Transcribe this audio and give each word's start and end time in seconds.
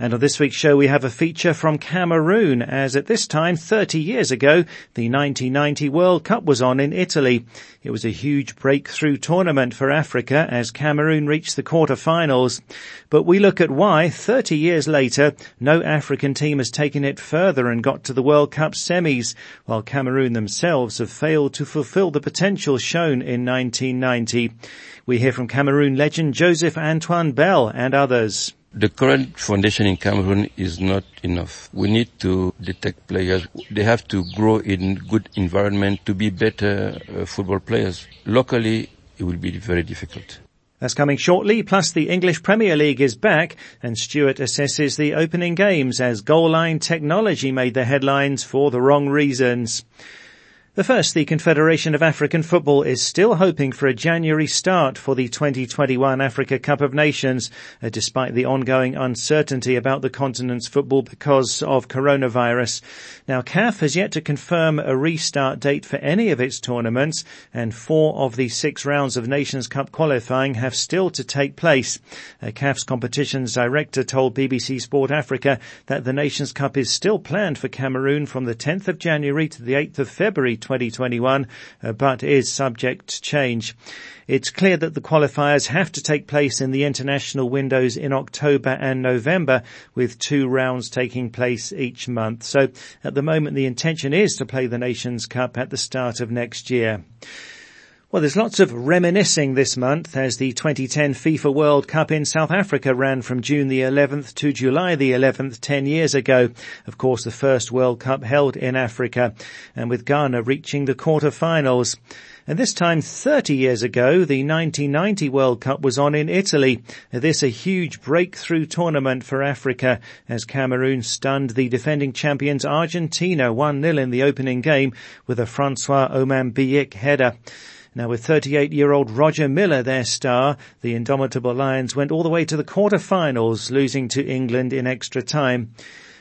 And 0.00 0.14
on 0.14 0.20
this 0.20 0.38
week's 0.38 0.54
show 0.54 0.76
we 0.76 0.86
have 0.86 1.02
a 1.02 1.10
feature 1.10 1.52
from 1.52 1.76
Cameroon 1.76 2.62
as 2.62 2.94
at 2.94 3.06
this 3.06 3.26
time 3.26 3.56
30 3.56 3.98
years 3.98 4.30
ago 4.30 4.62
the 4.94 5.10
1990 5.10 5.88
World 5.88 6.22
Cup 6.22 6.44
was 6.44 6.62
on 6.62 6.78
in 6.78 6.92
Italy. 6.92 7.44
It 7.82 7.90
was 7.90 8.04
a 8.04 8.10
huge 8.10 8.54
breakthrough 8.54 9.16
tournament 9.16 9.74
for 9.74 9.90
Africa 9.90 10.46
as 10.48 10.70
Cameroon 10.70 11.26
reached 11.26 11.56
the 11.56 11.64
quarter-finals. 11.64 12.62
But 13.10 13.24
we 13.24 13.40
look 13.40 13.60
at 13.60 13.72
why 13.72 14.08
30 14.08 14.56
years 14.56 14.86
later 14.86 15.34
no 15.58 15.82
African 15.82 16.32
team 16.32 16.58
has 16.58 16.70
taken 16.70 17.02
it 17.02 17.18
further 17.18 17.68
and 17.68 17.82
got 17.82 18.04
to 18.04 18.12
the 18.12 18.22
World 18.22 18.52
Cup 18.52 18.74
semis 18.74 19.34
while 19.64 19.82
Cameroon 19.82 20.32
themselves 20.32 20.98
have 20.98 21.10
failed 21.10 21.54
to 21.54 21.66
fulfill 21.66 22.12
the 22.12 22.20
potential 22.20 22.78
shown 22.78 23.20
in 23.20 23.44
1990. 23.44 24.52
We 25.06 25.18
hear 25.18 25.32
from 25.32 25.48
Cameroon 25.48 25.96
legend 25.96 26.34
Joseph 26.34 26.78
Antoine 26.78 27.32
Bell 27.32 27.66
and 27.74 27.94
others. 27.94 28.54
The 28.78 28.88
current 28.88 29.36
foundation 29.36 29.88
in 29.88 29.96
Cameroon 29.96 30.50
is 30.56 30.78
not 30.78 31.02
enough. 31.24 31.68
We 31.72 31.90
need 31.90 32.16
to 32.20 32.54
detect 32.60 33.08
players. 33.08 33.44
They 33.72 33.82
have 33.82 34.06
to 34.06 34.22
grow 34.36 34.58
in 34.58 34.94
good 34.94 35.28
environment 35.34 36.06
to 36.06 36.14
be 36.14 36.30
better 36.30 36.96
uh, 37.12 37.24
football 37.24 37.58
players. 37.58 38.06
Locally, 38.24 38.88
it 39.18 39.24
will 39.24 39.36
be 39.36 39.58
very 39.58 39.82
difficult. 39.82 40.38
That's 40.78 40.94
coming 40.94 41.16
shortly, 41.16 41.64
plus 41.64 41.90
the 41.90 42.08
English 42.08 42.44
Premier 42.44 42.76
League 42.76 43.00
is 43.00 43.16
back 43.16 43.56
and 43.82 43.98
Stuart 43.98 44.36
assesses 44.36 44.96
the 44.96 45.14
opening 45.14 45.56
games 45.56 46.00
as 46.00 46.20
goal 46.20 46.48
line 46.48 46.78
technology 46.78 47.50
made 47.50 47.74
the 47.74 47.84
headlines 47.84 48.44
for 48.44 48.70
the 48.70 48.80
wrong 48.80 49.08
reasons. 49.08 49.84
The 50.78 50.84
first, 50.84 51.12
the 51.12 51.24
Confederation 51.24 51.96
of 51.96 52.04
African 52.04 52.44
Football 52.44 52.84
is 52.84 53.02
still 53.02 53.34
hoping 53.34 53.72
for 53.72 53.88
a 53.88 53.92
January 53.92 54.46
start 54.46 54.96
for 54.96 55.16
the 55.16 55.26
2021 55.26 56.20
Africa 56.20 56.56
Cup 56.60 56.80
of 56.80 56.94
Nations, 56.94 57.50
uh, 57.82 57.88
despite 57.88 58.32
the 58.32 58.44
ongoing 58.44 58.94
uncertainty 58.94 59.74
about 59.74 60.02
the 60.02 60.08
continent's 60.08 60.68
football 60.68 61.02
because 61.02 61.64
of 61.64 61.88
coronavirus. 61.88 62.80
Now, 63.26 63.42
CAF 63.42 63.80
has 63.80 63.96
yet 63.96 64.12
to 64.12 64.20
confirm 64.20 64.78
a 64.78 64.96
restart 64.96 65.58
date 65.58 65.84
for 65.84 65.96
any 65.96 66.30
of 66.30 66.40
its 66.40 66.60
tournaments, 66.60 67.24
and 67.52 67.74
four 67.74 68.14
of 68.14 68.36
the 68.36 68.48
six 68.48 68.86
rounds 68.86 69.16
of 69.16 69.26
Nations 69.26 69.66
Cup 69.66 69.90
qualifying 69.90 70.54
have 70.54 70.76
still 70.76 71.10
to 71.10 71.24
take 71.24 71.56
place. 71.56 71.98
Uh, 72.40 72.52
CAF's 72.52 72.84
competitions 72.84 73.52
director 73.52 74.04
told 74.04 74.36
BBC 74.36 74.80
Sport 74.80 75.10
Africa 75.10 75.58
that 75.86 76.04
the 76.04 76.12
Nations 76.12 76.52
Cup 76.52 76.76
is 76.76 76.88
still 76.88 77.18
planned 77.18 77.58
for 77.58 77.66
Cameroon 77.66 78.26
from 78.26 78.44
the 78.44 78.54
10th 78.54 78.86
of 78.86 79.00
January 79.00 79.48
to 79.48 79.60
the 79.60 79.72
8th 79.72 79.98
of 79.98 80.08
February 80.08 80.56
2021, 80.68 81.46
uh, 81.82 81.92
but 81.92 82.22
is 82.22 82.52
subject 82.52 83.06
to 83.08 83.22
change. 83.22 83.74
It's 84.26 84.50
clear 84.50 84.76
that 84.76 84.92
the 84.92 85.00
qualifiers 85.00 85.68
have 85.68 85.90
to 85.92 86.02
take 86.02 86.26
place 86.26 86.60
in 86.60 86.72
the 86.72 86.84
international 86.84 87.48
windows 87.48 87.96
in 87.96 88.12
October 88.12 88.76
and 88.78 89.00
November, 89.00 89.62
with 89.94 90.18
two 90.18 90.46
rounds 90.46 90.90
taking 90.90 91.30
place 91.30 91.72
each 91.72 92.06
month. 92.06 92.42
So 92.42 92.68
at 93.02 93.14
the 93.14 93.22
moment, 93.22 93.56
the 93.56 93.64
intention 93.64 94.12
is 94.12 94.34
to 94.36 94.44
play 94.44 94.66
the 94.66 94.76
Nations 94.76 95.24
Cup 95.24 95.56
at 95.56 95.70
the 95.70 95.78
start 95.78 96.20
of 96.20 96.30
next 96.30 96.68
year. 96.68 97.02
Well, 98.10 98.22
there's 98.22 98.36
lots 98.36 98.58
of 98.58 98.72
reminiscing 98.72 99.52
this 99.52 99.76
month 99.76 100.16
as 100.16 100.38
the 100.38 100.54
2010 100.54 101.12
FIFA 101.12 101.54
World 101.54 101.86
Cup 101.86 102.10
in 102.10 102.24
South 102.24 102.50
Africa 102.50 102.94
ran 102.94 103.20
from 103.20 103.42
June 103.42 103.68
the 103.68 103.82
11th 103.82 104.32
to 104.36 104.50
July 104.50 104.94
the 104.94 105.12
11th 105.12 105.60
10 105.60 105.84
years 105.84 106.14
ago. 106.14 106.48
Of 106.86 106.96
course, 106.96 107.24
the 107.24 107.30
first 107.30 107.70
World 107.70 108.00
Cup 108.00 108.24
held 108.24 108.56
in 108.56 108.76
Africa 108.76 109.34
and 109.76 109.90
with 109.90 110.06
Ghana 110.06 110.40
reaching 110.40 110.86
the 110.86 110.94
quarter-finals. 110.94 111.98
And 112.46 112.58
this 112.58 112.72
time 112.72 113.02
30 113.02 113.54
years 113.54 113.82
ago, 113.82 114.24
the 114.24 114.42
1990 114.42 115.28
World 115.28 115.60
Cup 115.60 115.82
was 115.82 115.98
on 115.98 116.14
in 116.14 116.30
Italy. 116.30 116.82
This 117.12 117.42
a 117.42 117.48
huge 117.48 118.00
breakthrough 118.00 118.64
tournament 118.64 119.22
for 119.22 119.42
Africa 119.42 120.00
as 120.30 120.46
Cameroon 120.46 121.02
stunned 121.02 121.50
the 121.50 121.68
defending 121.68 122.14
champions 122.14 122.64
Argentina 122.64 123.52
1-0 123.52 123.98
in 123.98 124.08
the 124.08 124.22
opening 124.22 124.62
game 124.62 124.94
with 125.26 125.38
a 125.38 125.44
Francois 125.44 126.08
Omam 126.08 126.94
header. 126.94 127.34
Now 127.98 128.06
with 128.06 128.24
38-year-old 128.24 129.10
Roger 129.10 129.48
Milla, 129.48 129.82
their 129.82 130.04
star, 130.04 130.56
the 130.82 130.94
indomitable 130.94 131.52
Lions 131.52 131.96
went 131.96 132.12
all 132.12 132.22
the 132.22 132.28
way 132.28 132.44
to 132.44 132.56
the 132.56 132.62
quarter-finals, 132.62 133.72
losing 133.72 134.06
to 134.10 134.24
England 134.24 134.72
in 134.72 134.86
extra 134.86 135.20
time. 135.20 135.72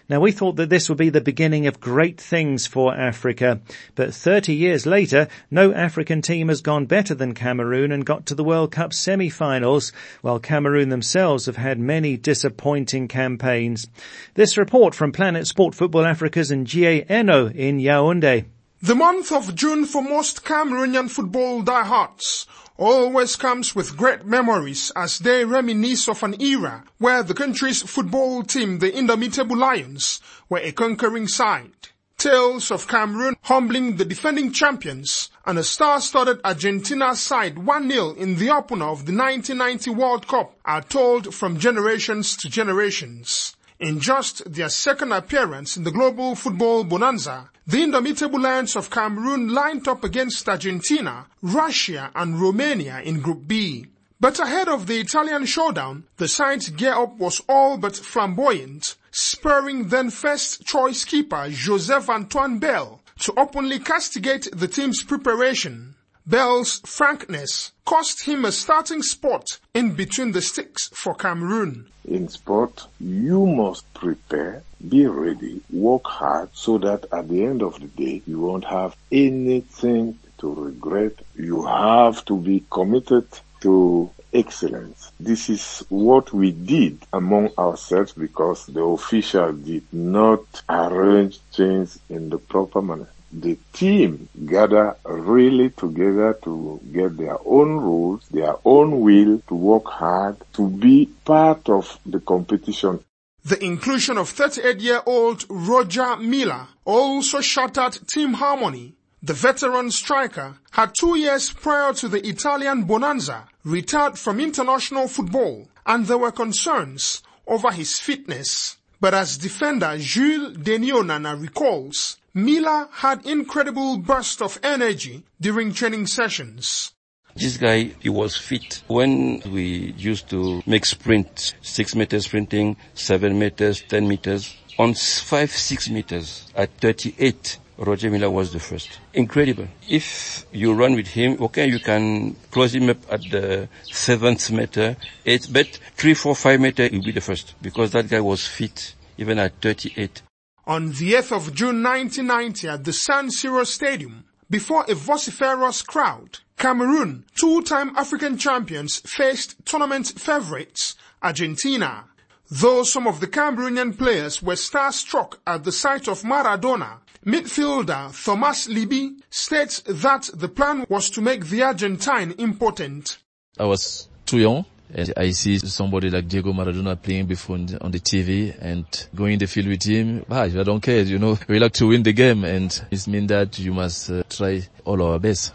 Now 0.09 0.19
we 0.19 0.31
thought 0.31 0.55
that 0.55 0.71
this 0.71 0.89
would 0.89 0.97
be 0.97 1.09
the 1.09 1.21
beginning 1.21 1.67
of 1.67 1.79
great 1.79 2.19
things 2.19 2.65
for 2.65 2.95
Africa, 2.95 3.61
but 3.93 4.11
30 4.11 4.55
years 4.55 4.88
later, 4.88 5.27
no 5.51 5.71
African 5.71 6.23
team 6.23 6.47
has 6.47 6.61
gone 6.61 6.88
better 6.88 7.13
than 7.13 7.35
Cameroon 7.35 7.91
and 7.91 8.03
got 8.03 8.25
to 8.25 8.33
the 8.33 8.44
World 8.44 8.71
Cup 8.71 8.91
semi-finals, 8.91 9.91
while 10.23 10.39
Cameroon 10.39 10.89
themselves 10.89 11.45
have 11.45 11.57
had 11.57 11.79
many 11.79 12.17
disappointing 12.17 13.07
campaigns. 13.07 13.85
This 14.33 14.57
report 14.57 14.95
from 14.95 15.11
Planet 15.11 15.45
Sport 15.45 15.75
Football 15.75 16.07
Africa's 16.07 16.49
Ngie 16.49 17.05
Eno 17.07 17.49
in 17.49 17.77
Yaoundé. 17.77 18.45
The 18.79 18.93
month 18.93 19.31
of 19.31 19.55
June 19.55 19.88
for 19.88 20.03
most 20.03 20.45
Cameroonian 20.45 21.09
football 21.09 21.63
diehards 21.63 22.45
always 22.77 23.35
comes 23.35 23.73
with 23.73 23.97
great 23.97 24.23
memories 24.23 24.91
as 24.95 25.17
they 25.17 25.43
reminisce 25.45 26.07
of 26.07 26.21
an 26.21 26.39
era 26.39 26.83
where 26.99 27.23
the 27.23 27.33
country's 27.33 27.81
football 27.81 28.43
team, 28.43 28.77
the 28.77 28.95
Indomitable 28.95 29.57
Lions, 29.57 30.21
were 30.47 30.59
a 30.59 30.71
conquering 30.71 31.27
side. 31.27 31.89
Tales 32.19 32.69
of 32.69 32.88
Cameroon 32.88 33.35
humbling 33.41 33.95
the 33.95 34.05
defending 34.05 34.51
champions 34.51 35.31
and 35.44 35.57
a 35.57 35.63
star-studded 35.63 36.39
Argentina 36.44 37.15
side 37.15 37.55
1-0 37.55 38.15
in 38.15 38.35
the 38.35 38.51
opener 38.51 38.85
of 38.85 39.07
the 39.07 39.11
1990 39.11 39.89
World 39.89 40.27
Cup 40.27 40.53
are 40.65 40.83
told 40.83 41.33
from 41.33 41.57
generations 41.57 42.38
to 42.38 42.47
generations. 42.47 43.55
In 43.79 43.99
just 43.99 44.51
their 44.51 44.69
second 44.69 45.11
appearance 45.11 45.77
in 45.77 45.83
the 45.83 45.91
global 45.91 46.33
football 46.33 46.83
bonanza, 46.83 47.51
the 47.67 47.83
indomitable 47.83 48.39
Lions 48.39 48.75
of 48.75 48.89
Cameroon 48.89 49.49
lined 49.49 49.88
up 49.88 50.03
against 50.03 50.49
Argentina, 50.49 51.27
Russia 51.43 52.09
and 52.15 52.41
Romania 52.41 53.01
in 53.01 53.19
Group 53.19 53.47
B. 53.47 53.85
But 54.19 54.39
ahead 54.39 54.67
of 54.67 54.88
the 54.88 54.99
Italian 54.99 55.45
showdown, 55.45 56.05
the 56.17 56.27
side's 56.27 56.69
gear-up 56.69 57.17
was 57.17 57.43
all 57.47 57.77
but 57.77 57.95
flamboyant, 57.95 58.95
spurring 59.11 59.89
then 59.89 60.09
first 60.09 60.65
choice 60.65 61.05
keeper 61.05 61.47
Joseph 61.51 62.09
Antoine 62.09 62.57
Bell 62.57 63.01
to 63.19 63.33
openly 63.38 63.77
castigate 63.77 64.47
the 64.51 64.67
team's 64.67 65.03
preparation. 65.03 65.94
Bell's 66.29 66.81
frankness 66.85 67.71
cost 67.85 68.25
him 68.25 68.43
a 68.43 68.51
starting 68.51 69.01
spot 69.01 69.61
in 69.73 69.93
between 69.93 70.33
the 70.33 70.41
sticks 70.41 70.89
for 70.89 71.15
Cameroon. 71.15 71.88
In 72.03 72.27
sport, 72.27 72.85
you 72.99 73.45
must 73.45 73.93
prepare, 73.93 74.61
be 74.89 75.07
ready, 75.07 75.61
work 75.71 76.05
hard 76.05 76.49
so 76.51 76.79
that 76.79 77.05
at 77.13 77.29
the 77.29 77.45
end 77.45 77.61
of 77.61 77.79
the 77.79 77.88
day 77.88 78.21
you 78.27 78.41
won't 78.41 78.65
have 78.65 78.97
anything 79.09 80.19
to 80.39 80.53
regret. 80.53 81.13
You 81.38 81.65
have 81.65 82.25
to 82.25 82.35
be 82.35 82.65
committed 82.69 83.27
to 83.61 84.11
excellence. 84.33 85.13
This 85.21 85.49
is 85.49 85.85
what 85.88 86.33
we 86.33 86.51
did 86.51 86.99
among 87.13 87.51
ourselves 87.57 88.11
because 88.11 88.65
the 88.65 88.83
official 88.83 89.53
did 89.53 89.85
not 89.94 90.44
arrange 90.67 91.39
things 91.53 91.99
in 92.09 92.29
the 92.31 92.38
proper 92.38 92.81
manner 92.81 93.07
the 93.31 93.57
team 93.73 94.29
gather 94.45 94.95
really 95.05 95.69
together 95.71 96.38
to 96.43 96.79
get 96.91 97.17
their 97.17 97.38
own 97.45 97.77
rules, 97.77 98.27
their 98.29 98.56
own 98.63 99.01
will 99.01 99.41
to 99.47 99.56
work 99.56 99.85
hard, 99.85 100.38
to 100.53 100.69
be 100.69 101.07
part 101.25 101.68
of 101.69 102.00
the 102.06 102.19
competition. 102.19 103.00
The 103.44 103.63
inclusion 103.63 104.18
of 104.18 104.33
38-year-old 104.33 105.45
Roger 105.50 106.18
Milla 106.18 106.68
also 106.85 107.41
shattered 107.41 107.97
team 108.07 108.33
harmony. 108.33 108.95
The 109.24 109.33
veteran 109.33 109.89
striker 109.91 110.57
had 110.71 110.94
two 110.94 111.18
years 111.18 111.51
prior 111.51 111.94
to 111.94 112.07
the 112.07 112.25
Italian 112.27 112.83
bonanza 112.83 113.47
retired 113.63 114.18
from 114.19 114.39
international 114.39 115.07
football 115.07 115.68
and 115.85 116.06
there 116.06 116.18
were 116.18 116.31
concerns 116.31 117.24
over 117.47 117.71
his 117.71 118.00
fitness. 118.00 118.77
But 118.99 119.13
as 119.13 119.38
defender 119.38 119.95
Jules 119.99 120.57
Denis 120.57 120.91
Onana 120.91 121.39
recalls, 121.39 122.17
Milla 122.33 122.89
had 122.91 123.25
incredible 123.25 123.97
burst 123.97 124.41
of 124.41 124.59
energy 124.63 125.23
during 125.39 125.73
training 125.73 126.07
sessions. 126.07 126.94
This 127.35 127.57
guy, 127.57 127.91
he 127.99 128.09
was 128.09 128.35
fit. 128.35 128.81
When 128.88 129.41
we 129.51 129.94
used 129.97 130.27
to 130.31 130.63
make 130.65 130.85
sprint, 130.85 131.53
six 131.61 131.94
meters 131.95 132.25
sprinting, 132.25 132.77
seven 132.95 133.38
meters, 133.38 133.83
ten 133.88 134.07
meters, 134.07 134.55
on 134.79 134.95
five, 134.95 135.51
six 135.51 135.89
meters 135.89 136.47
at 136.55 136.71
38, 136.77 137.59
Roger 137.77 138.09
Milla 138.09 138.29
was 138.29 138.51
the 138.53 138.59
first. 138.59 139.00
Incredible. 139.13 139.68
If 139.88 140.45
you 140.51 140.74
run 140.74 140.95
with 140.95 141.07
him, 141.07 141.38
okay, 141.41 141.68
you 141.68 141.79
can 141.79 142.35
close 142.51 142.74
him 142.74 142.89
up 142.89 142.97
at 143.12 143.21
the 143.29 143.69
seventh 143.83 144.50
meter, 144.51 144.97
eighth, 145.25 145.51
but 145.53 145.68
three, 145.95 146.13
four, 146.15 146.35
five 146.35 146.59
meter, 146.59 146.88
he'll 146.88 147.03
be 147.03 147.12
the 147.12 147.21
first 147.21 147.53
because 147.62 147.91
that 147.91 148.09
guy 148.09 148.19
was 148.19 148.47
fit 148.47 148.95
even 149.18 149.39
at 149.39 149.62
38. 149.62 150.21
On 150.65 150.89
the 150.91 151.13
8th 151.13 151.31
of 151.31 151.53
June 151.53 151.81
1990 151.81 152.68
at 152.68 152.83
the 152.83 152.94
San 152.94 153.27
Siro 153.29 153.65
Stadium, 153.65 154.25
before 154.50 154.85
a 154.88 154.95
vociferous 154.95 155.81
crowd, 155.81 156.39
Cameroon, 156.57 157.25
two-time 157.39 157.95
African 157.95 158.38
champions, 158.38 158.97
faced 158.97 159.56
tournament 159.65 160.07
favorites, 160.18 160.95
Argentina. 161.21 162.06
Though 162.50 162.83
some 162.83 163.07
of 163.07 163.19
the 163.19 163.27
Cameroonian 163.27 163.97
players 163.97 164.41
were 164.41 164.53
starstruck 164.56 165.38
at 165.45 165.65
the 165.65 165.71
sight 165.71 166.07
of 166.07 166.21
Maradona, 166.21 167.00
midfielder 167.25 168.11
Thomas 168.23 168.67
Libiih 168.67 169.19
states 169.29 169.81
that 169.85 170.29
the 170.33 170.47
plan 170.47 170.85
was 170.89 171.09
to 171.11 171.21
make 171.21 171.45
the 171.47 171.63
Argentine 171.63 172.33
important. 172.37 173.17
I 173.59 173.65
was 173.65 174.07
too 174.25 174.39
young 174.39 174.65
and 174.93 175.13
I 175.17 175.31
see 175.31 175.57
somebody 175.59 176.09
like 176.09 176.27
Diego 176.27 176.53
Maradona 176.53 177.01
playing 177.01 177.25
before 177.25 177.55
on 177.55 177.65
the, 177.65 177.83
on 177.83 177.91
the 177.91 177.99
TV 177.99 178.55
and 178.59 178.85
going 179.13 179.33
in 179.33 179.39
the 179.39 179.47
field 179.47 179.67
with 179.67 179.83
him. 179.83 180.25
Ah, 180.29 180.43
I 180.43 180.49
don't 180.63 180.81
care, 180.81 181.01
you 181.01 181.19
know. 181.19 181.37
We 181.47 181.59
like 181.59 181.73
to 181.73 181.87
win 181.87 182.03
the 182.03 182.13
game 182.13 182.43
and 182.43 182.71
it 182.91 183.07
means 183.07 183.27
that 183.29 183.59
you 183.59 183.73
must 183.73 184.09
uh, 184.09 184.23
try 184.29 184.67
all 184.85 185.01
our 185.01 185.19
best. 185.19 185.53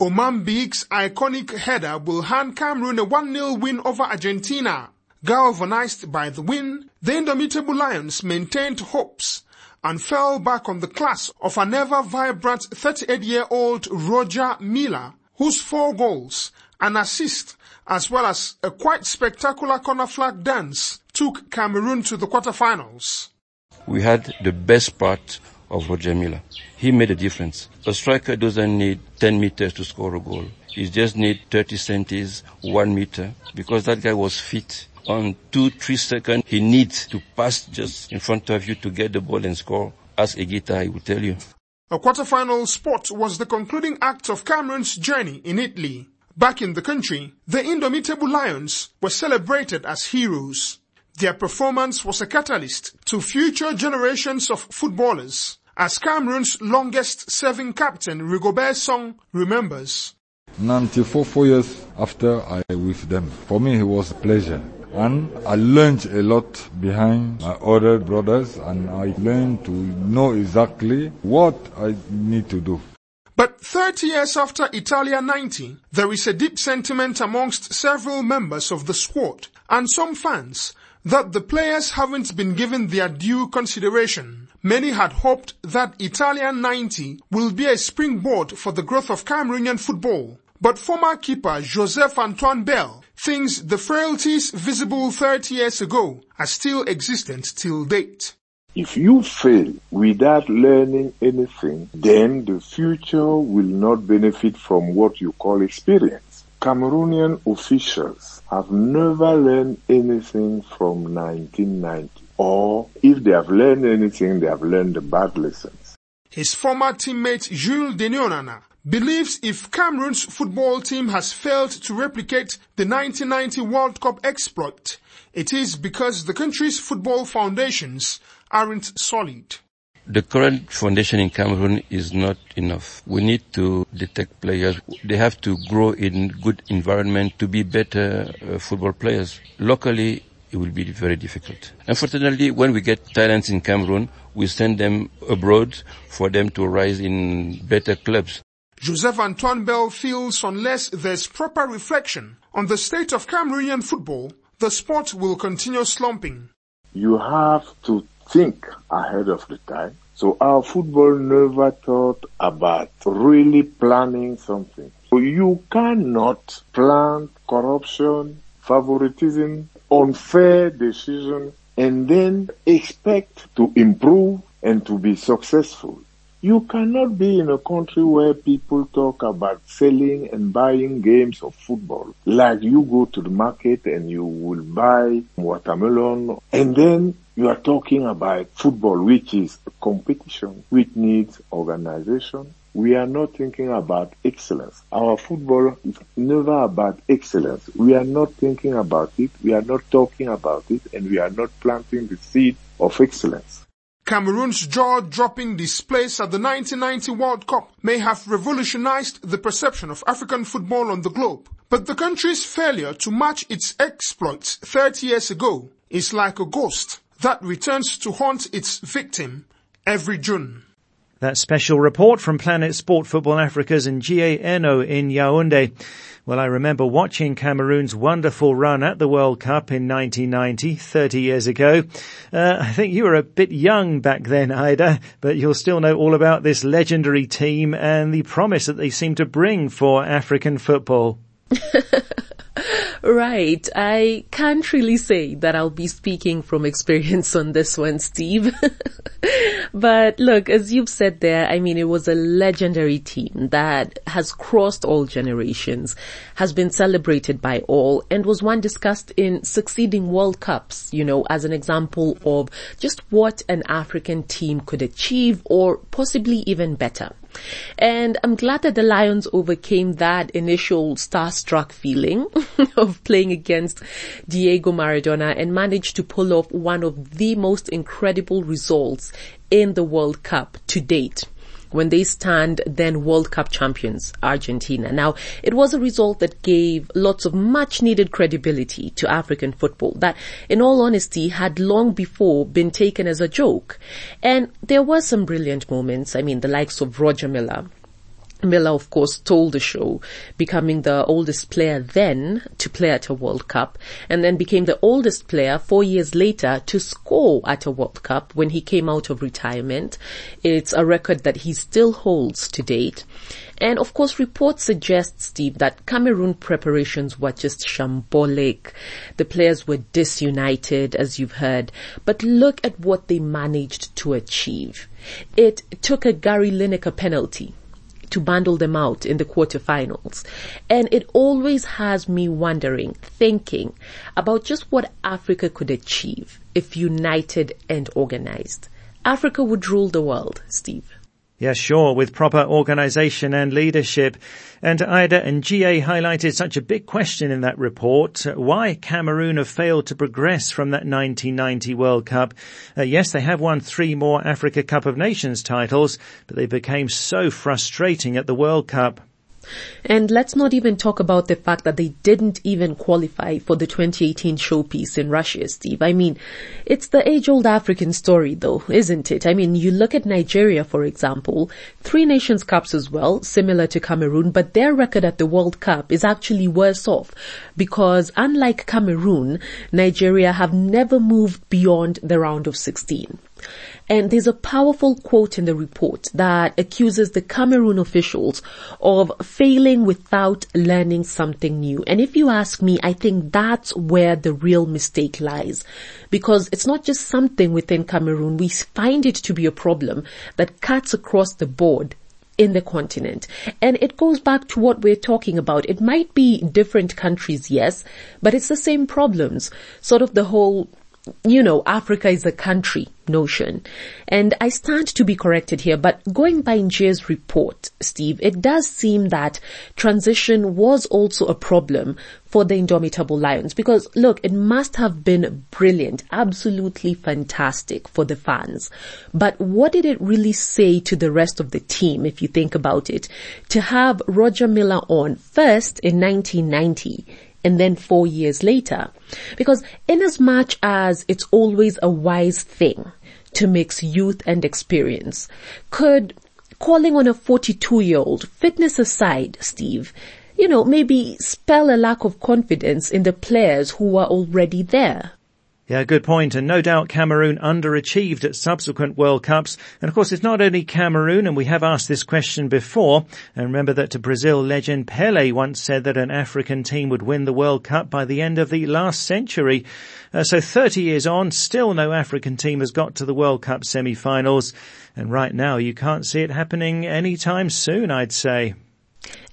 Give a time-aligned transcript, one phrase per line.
[0.00, 4.90] Omam-Biyik's iconic header will hand Cameroon a 1-0 win over Argentina.
[5.22, 9.42] Galvanized by the win, the indomitable Lions maintained hopes
[9.82, 15.94] and fell back on the class of an ever vibrant 38-year-old Roger Milla, whose four
[15.94, 17.56] goals, an assist,
[17.86, 23.28] as well as a quite spectacular corner flag dance took Cameroon to the quarterfinals.
[23.86, 25.40] We had the best part
[25.70, 26.42] of Roger Milla.
[26.76, 27.68] He made a difference.
[27.86, 30.44] A striker doesn't need 10 meters to score a goal.
[30.68, 34.86] He just needs 30 centimeters, one meter, because that guy was fit.
[35.10, 39.12] On two, three seconds, he needs to pass just in front of you to get
[39.12, 39.92] the ball and score.
[40.16, 41.36] As a guitar, I will tell you.
[41.90, 46.06] A quarterfinal spot was the concluding act of Cameroon's journey in Italy.
[46.36, 50.78] Back in the country, the indomitable Lions were celebrated as heroes.
[51.18, 58.20] Their performance was a catalyst to future generations of footballers, as Cameroon's longest serving captain
[58.20, 60.14] Rigobert Song remembers.
[60.60, 63.28] 94 four years after I with them.
[63.48, 64.62] For me, it was a pleasure.
[64.92, 71.08] And I learned a lot behind my other brothers and I learned to know exactly
[71.22, 72.80] what I need to do.
[73.36, 78.86] But 30 years after Italia 90, there is a deep sentiment amongst several members of
[78.86, 84.48] the squad and some fans that the players haven't been given their due consideration.
[84.62, 89.80] Many had hoped that Italia 90 will be a springboard for the growth of Cameroonian
[89.80, 90.38] football.
[90.60, 96.84] But former keeper Joseph Antoine Bell thinks the frailties visible 30 years ago are still
[96.88, 98.34] existent till date.
[98.74, 105.32] If you fail without learning anything, then the future will not benefit from what you
[105.32, 106.44] call experience.
[106.62, 112.08] Cameroonian officials have never learned anything from 1990.
[112.38, 115.96] Or if they have learned anything, they have learned the bad lessons.
[116.30, 122.58] His former teammate Jules Denis Onana believes if Cameroon's football team has failed to replicate
[122.76, 124.98] the 1990 World Cup exploit,
[125.32, 129.56] it is because the country's football foundations aren't solid.
[130.06, 133.02] The current foundation in Cameroon is not enough.
[133.06, 134.80] We need to detect players.
[135.04, 139.40] They have to grow in good environment to be better uh, football players.
[139.58, 141.72] Locally, it will be very difficult.
[141.86, 146.98] Unfortunately, when we get talents in Cameroon, we send them abroad for them to rise
[146.98, 148.42] in better clubs.
[148.80, 154.70] Joseph Antoine Bell feels unless there's proper reflection on the state of Cameroonian football, the
[154.70, 156.48] sport will continue slumping.
[156.94, 159.98] You have to think ahead of the time.
[160.14, 164.90] So our football never thought about really planning something.
[165.10, 174.98] So you cannot plan corruption, favoritism, unfair decision, and then expect to improve and to
[174.98, 176.00] be successful.
[176.42, 181.54] You cannot be in a country where people talk about selling and buying games of
[181.54, 182.14] football.
[182.24, 187.56] Like you go to the market and you will buy watermelon and then you are
[187.56, 192.54] talking about football, which is a competition, which needs organization.
[192.72, 194.80] We are not thinking about excellence.
[194.90, 197.68] Our football is never about excellence.
[197.76, 199.30] We are not thinking about it.
[199.44, 203.66] We are not talking about it and we are not planting the seed of excellence.
[204.10, 210.44] Cameroon's jaw-dropping displays at the 1990 World Cup may have revolutionized the perception of African
[210.44, 211.48] football on the globe.
[211.68, 216.98] But the country's failure to match its exploits 30 years ago is like a ghost
[217.20, 219.44] that returns to haunt its victim
[219.86, 220.64] every June.
[221.20, 225.70] That special report from Planet Sport Football Africa's Ngie GANO in Yaoundé.
[226.24, 231.46] Well, I remember watching Cameroon's wonderful run at the World Cup in 1990, 30 years
[231.46, 231.82] ago.
[232.32, 235.94] Uh, I think you were a bit young back then, Ida, but you'll still know
[235.94, 240.56] all about this legendary team and the promise that they seem to bring for African
[240.56, 241.18] football.
[243.02, 243.68] right.
[243.74, 248.54] I can't really say that I'll be speaking from experience on this one, Steve.
[249.74, 254.32] but look, as you've said there, I mean, it was a legendary team that has
[254.32, 255.96] crossed all generations,
[256.34, 261.24] has been celebrated by all, and was one discussed in succeeding World Cups, you know,
[261.30, 267.14] as an example of just what an African team could achieve or possibly even better.
[267.78, 272.26] And I'm glad that the Lions overcame that initial starstruck feeling
[272.76, 273.82] of playing against
[274.28, 279.12] Diego Maradona and managed to pull off one of the most incredible results
[279.50, 281.24] in the World Cup to date
[281.70, 284.92] when they stand then World Cup champions, Argentina.
[284.92, 289.92] Now, it was a result that gave lots of much needed credibility to African football
[289.98, 290.16] that,
[290.48, 293.78] in all honesty, had long before been taken as a joke.
[294.22, 296.16] And there were some brilliant moments.
[296.16, 297.66] I mean, the likes of Roger Milla,
[298.42, 300.00] Milla, of course, told the show,
[300.36, 303.78] becoming the oldest player then to play at a World Cup,
[304.08, 308.34] and then became the oldest player four years later to score at a World Cup
[308.34, 309.98] when he came out of retirement.
[310.42, 313.04] It's a record that he still holds to date.
[313.58, 318.72] And of course, reports suggest, Steve, that Cameroon preparations were just shambolic.
[319.18, 321.70] The players were disunited, as you've heard.
[322.06, 324.88] But look at what they managed to achieve.
[325.36, 327.54] It took a Gary Lineker penalty
[328.10, 330.24] to bundle them out in the quarterfinals.
[330.68, 333.72] And it always has me wondering, thinking
[334.16, 338.68] about just what Africa could achieve if united and organized.
[339.04, 340.92] Africa would rule the world, Steve.
[341.40, 344.18] Yeah, sure, with proper organisation and leadership.
[344.60, 349.48] And Ida and GA highlighted such a big question in that report, why Cameroon have
[349.48, 352.34] failed to progress from that 1990 World Cup.
[352.76, 356.90] Uh, yes, they have won three more Africa Cup of Nations titles, but they became
[356.90, 359.00] so frustrating at the World Cup.
[359.84, 363.66] And let's not even talk about the fact that they didn't even qualify for the
[363.66, 365.82] 2018 showpiece in Russia, Steve.
[365.82, 366.18] I mean,
[366.66, 369.26] it's the age-old African story though, isn't it?
[369.26, 371.50] I mean, you look at Nigeria, for example,
[371.82, 375.90] three nations cups as well, similar to Cameroon, but their record at the World Cup
[375.90, 377.12] is actually worse off
[377.56, 379.40] because unlike Cameroon,
[379.72, 383.18] Nigeria have never moved beyond the round of 16.
[383.88, 388.42] And there's a powerful quote in the report that accuses the Cameroon officials
[388.80, 391.82] of failing without learning something new.
[391.86, 395.64] And if you ask me, I think that's where the real mistake lies.
[396.10, 398.36] Because it's not just something within Cameroon.
[398.36, 400.04] We find it to be a problem
[400.36, 401.94] that cuts across the board
[402.40, 403.26] in the continent.
[403.60, 405.68] And it goes back to what we're talking about.
[405.68, 407.84] It might be different countries, yes,
[408.22, 409.50] but it's the same problems.
[409.82, 410.70] Sort of the whole
[411.24, 413.64] you know, Africa is a country notion.
[414.08, 418.66] And I stand to be corrected here, but going by Nje's report, Steve, it does
[418.68, 419.40] seem that
[419.76, 425.44] transition was also a problem for the Indomitable Lions because look, it must have been
[425.50, 428.70] brilliant, absolutely fantastic for the fans.
[429.12, 432.54] But what did it really say to the rest of the team if you think
[432.54, 433.08] about it?
[433.50, 437.04] To have Roger Milla on first in 1990
[437.44, 438.90] and then four years later.
[439.36, 442.92] Because in as much as it's always a wise thing
[443.34, 445.28] to mix youth and experience,
[445.70, 446.14] could
[446.58, 449.92] calling on a 42 year old, fitness aside, Steve,
[450.36, 455.12] you know, maybe spell a lack of confidence in the players who are already there?
[455.70, 456.34] Yeah, good point.
[456.34, 459.56] And no doubt Cameroon underachieved at subsequent World Cups.
[459.80, 463.06] And of course, it's not only Cameroon, and we have asked this question before.
[463.36, 467.24] And remember that to Brazil legend Pele once said that an African team would win
[467.24, 469.64] the World Cup by the end of the last century.
[470.12, 473.64] Uh, so 30 years on, still no African team has got to the World Cup
[473.64, 474.52] semi-finals.
[474.96, 478.54] And right now, you can't see it happening anytime soon, I'd say.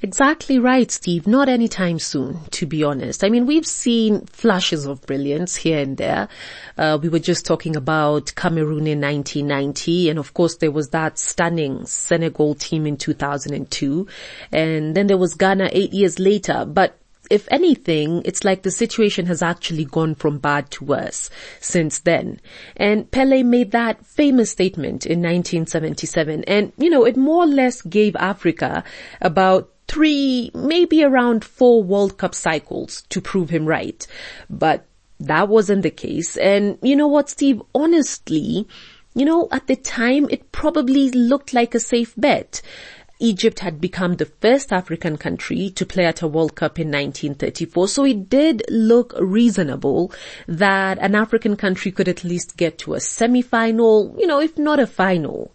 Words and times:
Exactly 0.01 0.59
right, 0.59 0.89
Steve. 0.91 1.27
Not 1.27 1.49
anytime 1.49 1.99
soon, 1.99 2.39
to 2.51 2.65
be 2.65 2.83
honest. 2.83 3.23
I 3.23 3.29
mean, 3.29 3.45
we've 3.45 3.65
seen 3.65 4.25
flashes 4.27 4.85
of 4.85 5.01
brilliance 5.01 5.55
here 5.55 5.79
and 5.79 5.97
there. 5.97 6.29
Uh, 6.77 6.99
we 7.01 7.09
were 7.09 7.19
just 7.19 7.45
talking 7.45 7.75
about 7.75 8.33
Cameroon 8.35 8.87
in 8.87 9.01
1990, 9.01 10.09
and 10.09 10.19
of 10.19 10.33
course 10.33 10.57
there 10.57 10.71
was 10.71 10.89
that 10.89 11.17
stunning 11.17 11.85
Senegal 11.85 12.53
team 12.55 12.85
in 12.85 12.95
2002, 12.97 14.07
and 14.51 14.95
then 14.95 15.07
there 15.07 15.17
was 15.17 15.33
Ghana 15.33 15.69
eight 15.71 15.93
years 15.93 16.19
later. 16.19 16.63
But 16.65 16.97
if 17.29 17.47
anything, 17.51 18.21
it's 18.25 18.43
like 18.43 18.63
the 18.63 18.71
situation 18.71 19.25
has 19.25 19.41
actually 19.41 19.85
gone 19.85 20.15
from 20.15 20.37
bad 20.37 20.71
to 20.71 20.85
worse 20.85 21.29
since 21.59 21.99
then. 21.99 22.39
And 22.75 23.09
Pele 23.11 23.43
made 23.43 23.71
that 23.71 24.05
famous 24.05 24.51
statement 24.51 25.05
in 25.05 25.19
1977 25.19 26.43
and, 26.45 26.71
you 26.77 26.89
know, 26.89 27.05
it 27.05 27.17
more 27.17 27.43
or 27.43 27.47
less 27.47 27.81
gave 27.81 28.15
Africa 28.15 28.83
about 29.21 29.69
three, 29.87 30.51
maybe 30.53 31.03
around 31.03 31.43
four 31.45 31.83
World 31.83 32.17
Cup 32.17 32.35
cycles 32.35 33.03
to 33.09 33.21
prove 33.21 33.49
him 33.49 33.65
right. 33.65 34.05
But 34.49 34.85
that 35.19 35.47
wasn't 35.47 35.83
the 35.83 35.89
case. 35.89 36.37
And 36.37 36.77
you 36.81 36.95
know 36.95 37.07
what, 37.07 37.29
Steve? 37.29 37.61
Honestly, 37.73 38.67
you 39.15 39.25
know, 39.25 39.47
at 39.51 39.67
the 39.67 39.75
time, 39.75 40.27
it 40.29 40.51
probably 40.51 41.09
looked 41.11 41.53
like 41.53 41.73
a 41.73 41.79
safe 41.79 42.13
bet. 42.15 42.61
Egypt 43.19 43.59
had 43.59 43.81
become 43.81 44.15
the 44.15 44.25
first 44.25 44.71
African 44.71 45.17
country 45.17 45.69
to 45.71 45.85
play 45.85 46.05
at 46.05 46.21
a 46.21 46.27
World 46.27 46.55
Cup 46.55 46.79
in 46.79 46.87
1934, 46.87 47.87
so 47.87 48.05
it 48.05 48.29
did 48.29 48.63
look 48.69 49.13
reasonable 49.19 50.11
that 50.47 50.97
an 50.99 51.15
African 51.15 51.55
country 51.55 51.91
could 51.91 52.07
at 52.07 52.23
least 52.23 52.57
get 52.57 52.77
to 52.79 52.93
a 52.93 52.99
semi-final, 52.99 54.15
you 54.19 54.27
know, 54.27 54.39
if 54.39 54.57
not 54.57 54.79
a 54.79 54.87
final. 54.87 55.51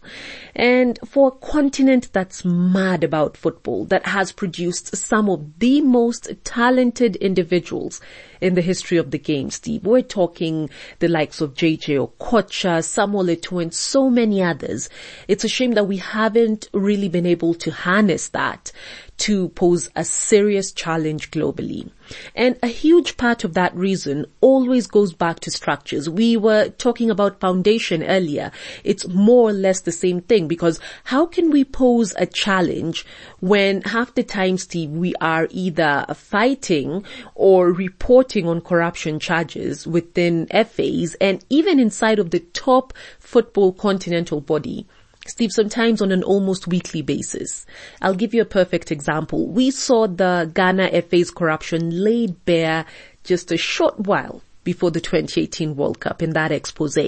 And 0.54 0.98
for 1.06 1.28
a 1.28 1.46
continent 1.46 2.12
that's 2.12 2.44
mad 2.44 3.04
about 3.04 3.36
football, 3.36 3.84
that 3.86 4.06
has 4.06 4.32
produced 4.32 4.96
some 4.96 5.30
of 5.30 5.58
the 5.58 5.80
most 5.80 6.30
talented 6.44 7.16
individuals 7.16 8.00
in 8.42 8.54
the 8.54 8.60
history 8.60 8.98
of 8.98 9.12
the 9.12 9.18
game, 9.18 9.50
Steve. 9.50 9.86
We're 9.86 10.02
talking 10.02 10.68
the 10.98 11.06
likes 11.06 11.40
of 11.40 11.54
JJ 11.54 12.08
Okocha, 12.18 12.84
Samuel 12.84 13.26
Eto'o, 13.26 13.62
and 13.62 13.72
so 13.72 14.10
many 14.10 14.42
others. 14.42 14.90
It's 15.28 15.44
a 15.44 15.48
shame 15.48 15.72
that 15.72 15.84
we 15.84 15.98
haven't 15.98 16.68
really 16.74 17.08
been 17.08 17.24
able 17.24 17.54
to 17.54 17.70
harness 17.70 18.28
that 18.30 18.72
to 19.18 19.50
pose 19.50 19.88
a 19.94 20.04
serious 20.04 20.72
challenge 20.72 21.30
globally. 21.30 21.88
And 22.34 22.58
a 22.62 22.66
huge 22.66 23.16
part 23.16 23.44
of 23.44 23.54
that 23.54 23.74
reason 23.76 24.26
always 24.40 24.86
goes 24.86 25.12
back 25.12 25.40
to 25.40 25.50
structures. 25.50 26.08
We 26.08 26.36
were 26.36 26.70
talking 26.70 27.10
about 27.10 27.40
foundation 27.40 28.02
earlier. 28.02 28.50
It's 28.84 29.06
more 29.06 29.50
or 29.50 29.52
less 29.52 29.80
the 29.80 29.92
same 29.92 30.22
thing 30.22 30.48
because 30.48 30.80
how 31.04 31.26
can 31.26 31.50
we 31.50 31.64
pose 31.64 32.14
a 32.18 32.26
challenge 32.26 33.06
when 33.40 33.82
half 33.82 34.14
the 34.14 34.24
time, 34.24 34.58
Steve, 34.58 34.90
we 34.90 35.14
are 35.20 35.46
either 35.50 36.04
fighting 36.14 37.04
or 37.34 37.72
reporting 37.72 38.48
on 38.48 38.60
corruption 38.60 39.20
charges 39.20 39.86
within 39.86 40.46
FAs 40.48 41.14
and 41.20 41.44
even 41.48 41.78
inside 41.78 42.18
of 42.18 42.30
the 42.30 42.40
top 42.40 42.92
football 43.20 43.72
continental 43.72 44.40
body? 44.40 44.86
Steve, 45.26 45.52
sometimes 45.52 46.02
on 46.02 46.10
an 46.10 46.22
almost 46.24 46.66
weekly 46.66 47.00
basis. 47.00 47.64
I'll 48.00 48.14
give 48.14 48.34
you 48.34 48.42
a 48.42 48.46
perfect 48.46 48.90
example. 48.90 49.46
We 49.46 49.70
saw 49.70 50.06
the 50.06 50.50
Ghana 50.52 51.02
FA's 51.02 51.30
corruption 51.30 52.02
laid 52.02 52.44
bare 52.44 52.84
just 53.22 53.52
a 53.52 53.56
short 53.56 54.00
while 54.00 54.42
before 54.64 54.90
the 54.90 55.00
2018 55.00 55.76
World 55.76 56.00
Cup 56.00 56.22
in 56.22 56.30
that 56.30 56.50
expose. 56.50 56.98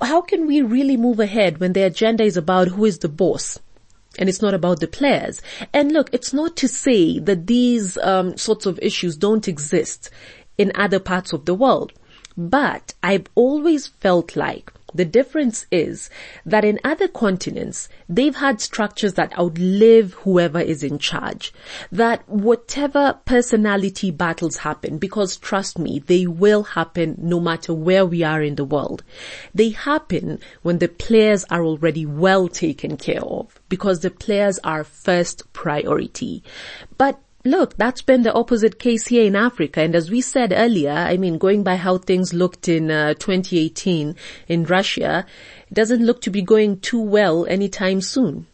How 0.00 0.22
can 0.22 0.46
we 0.46 0.62
really 0.62 0.96
move 0.96 1.20
ahead 1.20 1.58
when 1.58 1.74
the 1.74 1.82
agenda 1.82 2.24
is 2.24 2.36
about 2.36 2.68
who 2.68 2.84
is 2.84 2.98
the 2.98 3.08
boss? 3.08 3.58
and 4.18 4.28
it's 4.28 4.42
not 4.42 4.54
about 4.54 4.80
the 4.80 4.88
players. 4.88 5.40
And 5.72 5.92
look, 5.92 6.10
it's 6.12 6.32
not 6.32 6.56
to 6.56 6.68
say 6.68 7.20
that 7.20 7.46
these 7.46 7.96
um, 7.98 8.36
sorts 8.36 8.66
of 8.66 8.78
issues 8.82 9.16
don't 9.16 9.46
exist 9.46 10.10
in 10.58 10.72
other 10.74 10.98
parts 10.98 11.32
of 11.32 11.44
the 11.44 11.54
world, 11.54 11.92
but 12.36 12.94
I've 13.02 13.26
always 13.34 13.86
felt 13.86 14.36
like 14.36 14.72
the 14.94 15.04
difference 15.04 15.66
is 15.70 16.10
that 16.44 16.64
in 16.64 16.80
other 16.84 17.08
continents, 17.08 17.88
they've 18.08 18.34
had 18.34 18.60
structures 18.60 19.14
that 19.14 19.38
outlive 19.38 20.14
whoever 20.14 20.60
is 20.60 20.82
in 20.82 20.98
charge. 20.98 21.52
That 21.92 22.28
whatever 22.28 23.18
personality 23.24 24.10
battles 24.10 24.56
happen, 24.56 24.98
because 24.98 25.36
trust 25.36 25.78
me, 25.78 26.00
they 26.00 26.26
will 26.26 26.64
happen 26.64 27.16
no 27.18 27.40
matter 27.40 27.72
where 27.72 28.04
we 28.04 28.22
are 28.22 28.42
in 28.42 28.56
the 28.56 28.64
world. 28.64 29.04
They 29.54 29.70
happen 29.70 30.40
when 30.62 30.78
the 30.78 30.88
players 30.88 31.44
are 31.44 31.64
already 31.64 32.06
well 32.06 32.48
taken 32.48 32.96
care 32.96 33.22
of, 33.22 33.60
because 33.68 34.00
the 34.00 34.10
players 34.10 34.58
are 34.64 34.84
first 34.84 35.52
priority. 35.52 36.42
But 36.98 37.20
look, 37.44 37.76
that's 37.76 38.02
been 38.02 38.22
the 38.22 38.32
opposite 38.32 38.78
case 38.78 39.06
here 39.06 39.24
in 39.24 39.36
Africa. 39.36 39.80
And 39.80 39.94
as 39.94 40.10
we 40.10 40.20
said 40.20 40.52
earlier, 40.54 40.92
I 40.92 41.16
mean, 41.16 41.38
going 41.38 41.62
by 41.62 41.76
how 41.76 41.98
things 41.98 42.34
looked 42.34 42.68
in 42.68 42.90
uh, 42.90 43.14
2018 43.14 44.16
in 44.48 44.64
Russia, 44.64 45.26
it 45.68 45.74
doesn't 45.74 46.04
look 46.04 46.20
to 46.22 46.30
be 46.30 46.42
going 46.42 46.80
too 46.80 47.00
well 47.00 47.46
anytime 47.46 48.00
soon. 48.00 48.46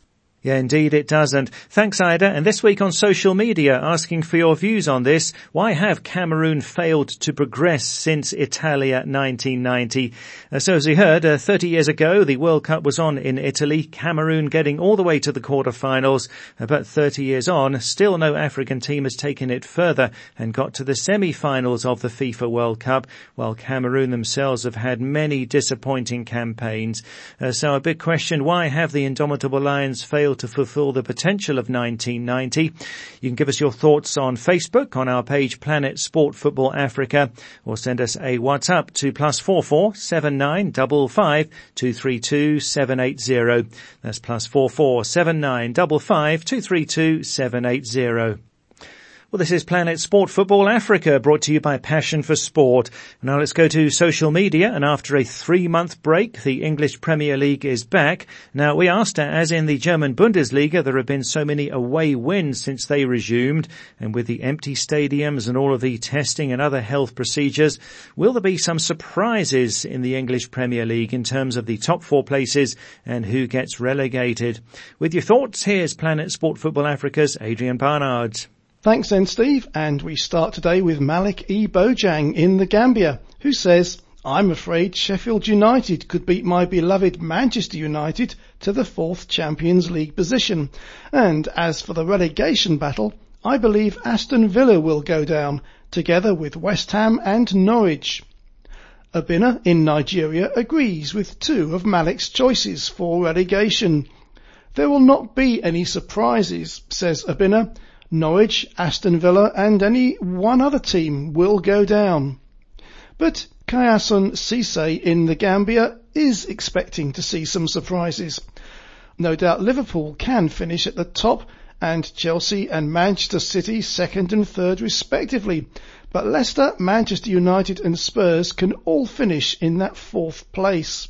Yeah, 0.47 0.59
indeed 0.59 0.95
it 0.95 1.09
doesn't. 1.09 1.49
Thanks, 1.71 2.00
Ida. 2.00 2.26
And 2.26 2.47
this 2.47 2.62
week 2.62 2.81
on 2.81 2.93
social 2.93 3.35
media, 3.35 3.81
asking 3.83 4.23
for 4.23 4.37
your 4.37 4.55
views 4.55 4.87
on 4.87 5.03
this. 5.03 5.33
Why 5.50 5.73
have 5.73 6.05
Cameroon 6.05 6.61
failed 6.61 7.09
to 7.09 7.33
progress 7.33 7.85
since 7.85 8.33
Italia 8.33 8.99
1990? 8.99 10.12
Uh, 10.53 10.61
so 10.61 10.75
as 10.75 10.87
we 10.87 10.95
heard, 10.95 11.26
uh, 11.26 11.37
30 11.37 11.69
years 11.69 11.88
ago, 11.88 12.23
the 12.23 12.37
World 12.37 12.62
Cup 12.62 12.85
was 12.85 13.00
on 13.00 13.19
in 13.19 13.38
Italy. 13.38 13.83
Cameroon 13.83 14.47
getting 14.47 14.79
all 14.79 14.95
the 14.95 15.03
way 15.03 15.19
to 15.19 15.33
the 15.33 15.41
quarterfinals. 15.41 16.29
Uh, 16.61 16.67
but 16.67 16.87
30 16.87 17.25
years 17.25 17.49
on, 17.49 17.81
still 17.81 18.17
no 18.17 18.37
African 18.37 18.79
team 18.79 19.03
has 19.03 19.17
taken 19.17 19.50
it 19.50 19.65
further 19.65 20.12
and 20.38 20.55
got 20.55 20.75
to 20.75 20.85
the 20.85 20.95
semi-finals 20.95 21.85
of 21.85 22.03
the 22.03 22.09
FIFA 22.09 22.49
World 22.49 22.79
Cup, 22.79 23.09
while 23.35 23.57
Cameroon 23.57 24.12
themselves 24.12 24.62
have 24.62 24.76
had 24.76 25.00
many 25.00 25.45
disappointing 25.45 26.25
campaigns. 26.25 27.03
Uh, 27.41 27.50
so 27.50 27.75
a 27.75 27.81
big 27.81 27.99
question, 27.99 28.45
why 28.45 28.69
have 28.69 28.93
the 28.93 29.05
Indomitable 29.05 29.61
Lions 29.61 30.05
failed 30.05 30.36
to 30.37 30.49
fulfill 30.49 30.93
the 30.93 31.02
potential 31.02 31.59
of 31.59 31.69
1990. 31.69 32.73
You 33.21 33.28
can 33.28 33.35
give 33.35 33.49
us 33.49 33.61
your 33.61 33.73
thoughts 33.73 34.16
on 34.16 34.37
Facebook 34.37 34.97
on 34.97 35.09
our 35.09 35.23
page 35.23 35.61
Planet 35.61 35.99
Sport 35.99 36.35
Football 36.35 36.75
Africa 36.75 37.31
or 37.64 37.76
send 37.76 38.00
us 38.00 38.16
a 38.16 38.39
WhatsApp 38.39 38.93
to 38.95 39.13
plus 39.13 39.41
four 39.41 39.63
four 39.63 39.95
seven 39.95 40.39
nine 40.39 40.71
double 40.71 41.08
five 41.08 41.49
two 41.75 41.93
three 41.93 42.21
two 42.21 42.60
seven 42.60 43.00
eight 43.00 43.21
zero. 43.21 43.65
That's 44.02 44.19
plus 44.19 44.47
four 44.47 44.71
four 44.71 45.04
seven 45.04 45.41
nine 45.41 45.73
double 45.73 45.99
five 45.99 46.45
two 46.45 46.60
three 46.60 46.87
two 46.87 47.23
seven 47.23 47.65
eight 47.65 47.87
zero. 47.87 48.39
Well, 49.32 49.39
this 49.39 49.50
is 49.50 49.65
Planet 49.65 49.99
Sport 49.99 50.30
Football 50.30 50.69
Africa 50.69 51.19
brought 51.19 51.43
to 51.43 51.52
you 51.52 51.60
by 51.60 51.78
Passion 51.78 52.23
for 52.23 52.36
Sport. 52.36 52.91
Now 53.21 53.41
let's 53.41 53.52
go 53.52 53.67
to 53.67 53.91
social 53.91 54.30
media 54.30 54.73
and 54.73 54.84
after 54.84 55.17
a 55.17 55.25
three 55.25 55.67
month 55.67 56.00
break, 56.00 56.45
the 56.45 56.62
English 56.62 57.00
Premier 57.00 57.36
League 57.36 57.65
is 57.65 57.82
back. 57.82 58.28
Now 58.54 58.76
we 58.76 58.86
asked, 58.86 59.19
as 59.19 59.50
in 59.50 59.67
the 59.67 59.78
German 59.78 60.15
Bundesliga, 60.15 60.84
there 60.84 60.97
have 60.97 61.06
been 61.06 61.25
so 61.25 61.45
many 61.45 61.71
away 61.71 62.15
wins 62.15 62.60
since 62.60 62.86
they 62.86 63.04
resumed 63.04 63.67
and 63.99 64.15
with 64.15 64.28
the 64.28 64.45
empty 64.45 64.75
stadiums 64.75 65.49
and 65.49 65.56
all 65.56 65.75
of 65.75 65.80
the 65.80 65.99
testing 65.99 66.52
and 66.52 66.62
other 66.62 66.80
health 66.80 67.17
procedures, 67.17 67.80
will 68.15 68.32
there 68.32 68.41
be 68.41 68.56
some 68.56 68.78
surprises 68.78 69.84
in 69.84 70.02
the 70.02 70.15
English 70.15 70.52
Premier 70.52 70.86
League 70.86 71.12
in 71.12 71.25
terms 71.25 71.56
of 71.56 71.67
the 71.67 71.78
top 71.78 72.04
four 72.04 72.23
places 72.23 72.76
and 73.04 73.26
who 73.26 73.49
gets 73.49 73.80
relegated? 73.80 74.60
With 75.00 75.15
your 75.15 75.25
thoughts, 75.25 75.65
here's 75.65 75.95
Planet 75.95 76.30
Sport 76.30 76.58
Football 76.58 76.86
Africa's 76.86 77.36
Adrian 77.41 77.76
Barnard. 77.76 78.47
Thanks 78.86 79.08
then, 79.08 79.26
Steve. 79.26 79.66
And 79.75 80.00
we 80.00 80.14
start 80.14 80.54
today 80.54 80.80
with 80.80 81.00
Malik 81.00 81.50
E. 81.50 81.66
Bojang 81.66 82.36
in 82.36 82.56
the 82.56 82.66
Gambia, 82.66 83.18
who 83.40 83.52
says, 83.52 84.00
I'm 84.25 84.52
afraid 84.52 84.94
Sheffield 84.94 85.49
United 85.49 86.06
could 86.06 86.25
beat 86.25 86.44
my 86.44 86.66
beloved 86.66 87.20
Manchester 87.20 87.78
United 87.78 88.36
to 88.60 88.70
the 88.70 88.84
fourth 88.84 89.26
Champions 89.26 89.90
League 89.90 90.14
position. 90.14 90.70
And 91.10 91.49
as 91.56 91.82
for 91.82 91.94
the 91.94 92.06
relegation 92.06 92.78
battle, 92.78 93.12
I 93.44 93.58
believe 93.58 93.99
Aston 94.04 94.46
Villa 94.46 94.78
will 94.78 95.02
go 95.02 95.25
down, 95.25 95.62
together 95.90 96.32
with 96.32 96.56
West 96.56 96.92
Ham 96.92 97.20
and 97.25 97.52
Norwich. 97.56 98.22
Abina 99.12 99.60
in 99.64 99.84
Nigeria 99.84 100.49
agrees 100.54 101.12
with 101.12 101.40
two 101.40 101.75
of 101.75 101.84
Malik's 101.84 102.28
choices 102.28 102.88
for 102.88 103.25
relegation. 103.25 104.06
There 104.76 104.88
will 104.88 105.00
not 105.00 105.34
be 105.34 105.60
any 105.60 105.84
surprises, 105.84 106.82
says 106.88 107.25
Abina, 107.25 107.76
Norwich, 108.10 108.66
Aston 108.78 109.19
Villa 109.19 109.50
and 109.56 109.82
any 109.82 110.14
one 110.14 110.60
other 110.60 110.78
team 110.78 111.32
will 111.32 111.58
go 111.58 111.84
down. 111.84 112.38
But 113.19 113.47
Kayasun 113.66 114.32
Cisse 114.36 115.00
in 115.00 115.26
the 115.26 115.34
Gambia 115.34 115.99
is 116.14 116.45
expecting 116.45 117.12
to 117.14 117.23
see 117.23 117.45
some 117.45 117.66
surprises. 117.66 118.40
No 119.19 119.34
doubt 119.34 119.60
Liverpool 119.60 120.14
can 120.14 120.49
finish 120.49 120.86
at 120.86 120.95
the 120.95 121.04
top 121.04 121.49
and 121.80 122.14
Chelsea 122.14 122.71
and 122.71 122.92
Manchester 122.92 123.40
City 123.40 123.82
second 123.82 124.32
and 124.32 124.47
third 124.47 124.80
respectively. 124.80 125.66
But 126.12 126.26
Leicester, 126.26 126.75
Manchester 126.78 127.30
United 127.30 127.80
and 127.80 127.99
Spurs 127.99 128.52
can 128.52 128.73
all 128.84 129.06
finish 129.06 129.60
in 129.60 129.78
that 129.78 129.97
fourth 129.97 130.50
place. 130.52 131.08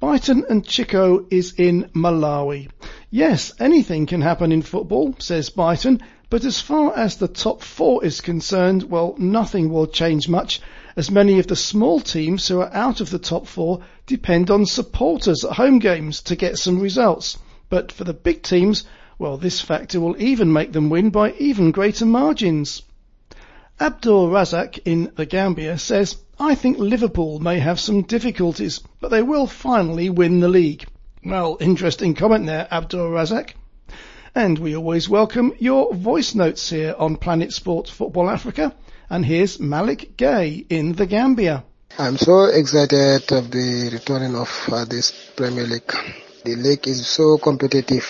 Byton 0.00 0.44
and 0.50 0.66
Chico 0.66 1.26
is 1.30 1.54
in 1.56 1.90
Malawi. 1.94 2.68
Yes, 3.16 3.50
anything 3.58 4.04
can 4.04 4.20
happen 4.20 4.52
in 4.52 4.60
football, 4.60 5.14
says 5.18 5.48
Byton, 5.48 6.02
but 6.28 6.44
as 6.44 6.60
far 6.60 6.94
as 6.94 7.16
the 7.16 7.28
top 7.28 7.62
four 7.62 8.04
is 8.04 8.20
concerned, 8.20 8.90
well, 8.90 9.14
nothing 9.16 9.70
will 9.70 9.86
change 9.86 10.28
much, 10.28 10.60
as 10.96 11.10
many 11.10 11.38
of 11.38 11.46
the 11.46 11.56
small 11.56 12.00
teams 12.00 12.46
who 12.46 12.60
are 12.60 12.70
out 12.74 13.00
of 13.00 13.08
the 13.08 13.18
top 13.18 13.46
four 13.46 13.80
depend 14.04 14.50
on 14.50 14.66
supporters 14.66 15.46
at 15.46 15.52
home 15.52 15.78
games 15.78 16.20
to 16.24 16.36
get 16.36 16.58
some 16.58 16.78
results. 16.78 17.38
But 17.70 17.90
for 17.90 18.04
the 18.04 18.12
big 18.12 18.42
teams, 18.42 18.84
well, 19.18 19.38
this 19.38 19.62
factor 19.62 19.98
will 19.98 20.20
even 20.20 20.52
make 20.52 20.72
them 20.72 20.90
win 20.90 21.08
by 21.08 21.32
even 21.38 21.70
greater 21.70 22.04
margins. 22.04 22.82
Abdul 23.80 24.28
Razak 24.28 24.80
in 24.84 25.10
the 25.16 25.24
Gambia 25.24 25.78
says, 25.78 26.16
I 26.38 26.54
think 26.54 26.76
Liverpool 26.76 27.38
may 27.38 27.60
have 27.60 27.80
some 27.80 28.02
difficulties, 28.02 28.82
but 29.00 29.10
they 29.10 29.22
will 29.22 29.46
finally 29.46 30.10
win 30.10 30.40
the 30.40 30.48
league. 30.48 30.84
Well, 31.26 31.56
interesting 31.58 32.14
comment 32.14 32.46
there, 32.46 32.68
Abdul 32.70 33.10
Razak. 33.10 33.54
And 34.32 34.56
we 34.60 34.76
always 34.76 35.08
welcome 35.08 35.54
your 35.58 35.92
voice 35.92 36.36
notes 36.36 36.70
here 36.70 36.94
on 36.96 37.16
Planet 37.16 37.52
Sports 37.52 37.90
Football 37.90 38.30
Africa. 38.30 38.72
And 39.10 39.26
here's 39.26 39.58
Malik 39.58 40.16
Gay 40.16 40.64
in 40.70 40.92
the 40.92 41.04
Gambia. 41.04 41.64
I'm 41.98 42.16
so 42.16 42.44
excited 42.44 43.32
of 43.32 43.50
the 43.50 43.90
returning 43.92 44.36
of 44.36 44.68
uh, 44.70 44.84
this 44.84 45.10
Premier 45.34 45.64
League. 45.66 45.92
The 46.44 46.54
league 46.54 46.86
is 46.86 47.04
so 47.08 47.38
competitive 47.38 48.06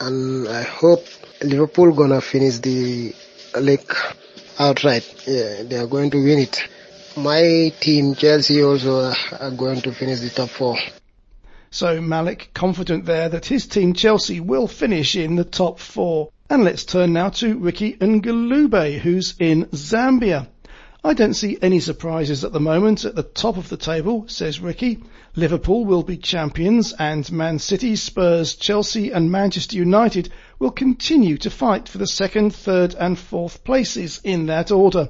and 0.00 0.48
I 0.48 0.62
hope 0.64 1.06
Liverpool 1.40 1.92
gonna 1.92 2.20
finish 2.20 2.58
the 2.58 3.14
league 3.60 3.94
outright. 4.58 5.06
Yeah, 5.28 5.62
they 5.62 5.76
are 5.76 5.86
going 5.86 6.10
to 6.10 6.18
win 6.24 6.40
it 6.40 6.58
my 7.16 7.72
team, 7.80 8.14
Chelsea, 8.14 8.62
also 8.62 9.12
are 9.40 9.50
going 9.50 9.80
to 9.82 9.92
finish 9.92 10.20
the 10.20 10.30
top 10.30 10.48
four. 10.48 10.76
So 11.70 12.00
Malik 12.00 12.50
confident 12.54 13.04
there 13.04 13.28
that 13.28 13.44
his 13.44 13.66
team 13.66 13.92
Chelsea 13.92 14.40
will 14.40 14.66
finish 14.66 15.16
in 15.16 15.36
the 15.36 15.44
top 15.44 15.78
four. 15.78 16.30
And 16.48 16.64
let's 16.64 16.86
turn 16.86 17.12
now 17.12 17.28
to 17.28 17.58
Ricky 17.58 17.92
Ngulube, 17.92 18.98
who's 18.98 19.34
in 19.38 19.66
Zambia. 19.66 20.48
I 21.04 21.12
don't 21.12 21.34
see 21.34 21.58
any 21.60 21.80
surprises 21.80 22.42
at 22.42 22.52
the 22.52 22.58
moment 22.58 23.04
at 23.04 23.14
the 23.14 23.22
top 23.22 23.56
of 23.58 23.68
the 23.68 23.76
table, 23.76 24.24
says 24.28 24.60
Ricky. 24.60 25.04
Liverpool 25.36 25.84
will 25.84 26.02
be 26.02 26.16
champions 26.16 26.94
and 26.98 27.30
Man 27.30 27.58
City, 27.58 27.96
Spurs, 27.96 28.54
Chelsea 28.54 29.12
and 29.12 29.30
Manchester 29.30 29.76
United 29.76 30.30
will 30.58 30.70
continue 30.70 31.36
to 31.36 31.50
fight 31.50 31.86
for 31.88 31.98
the 31.98 32.06
second, 32.06 32.54
third 32.54 32.94
and 32.94 33.18
fourth 33.18 33.62
places 33.62 34.20
in 34.24 34.46
that 34.46 34.70
order. 34.70 35.08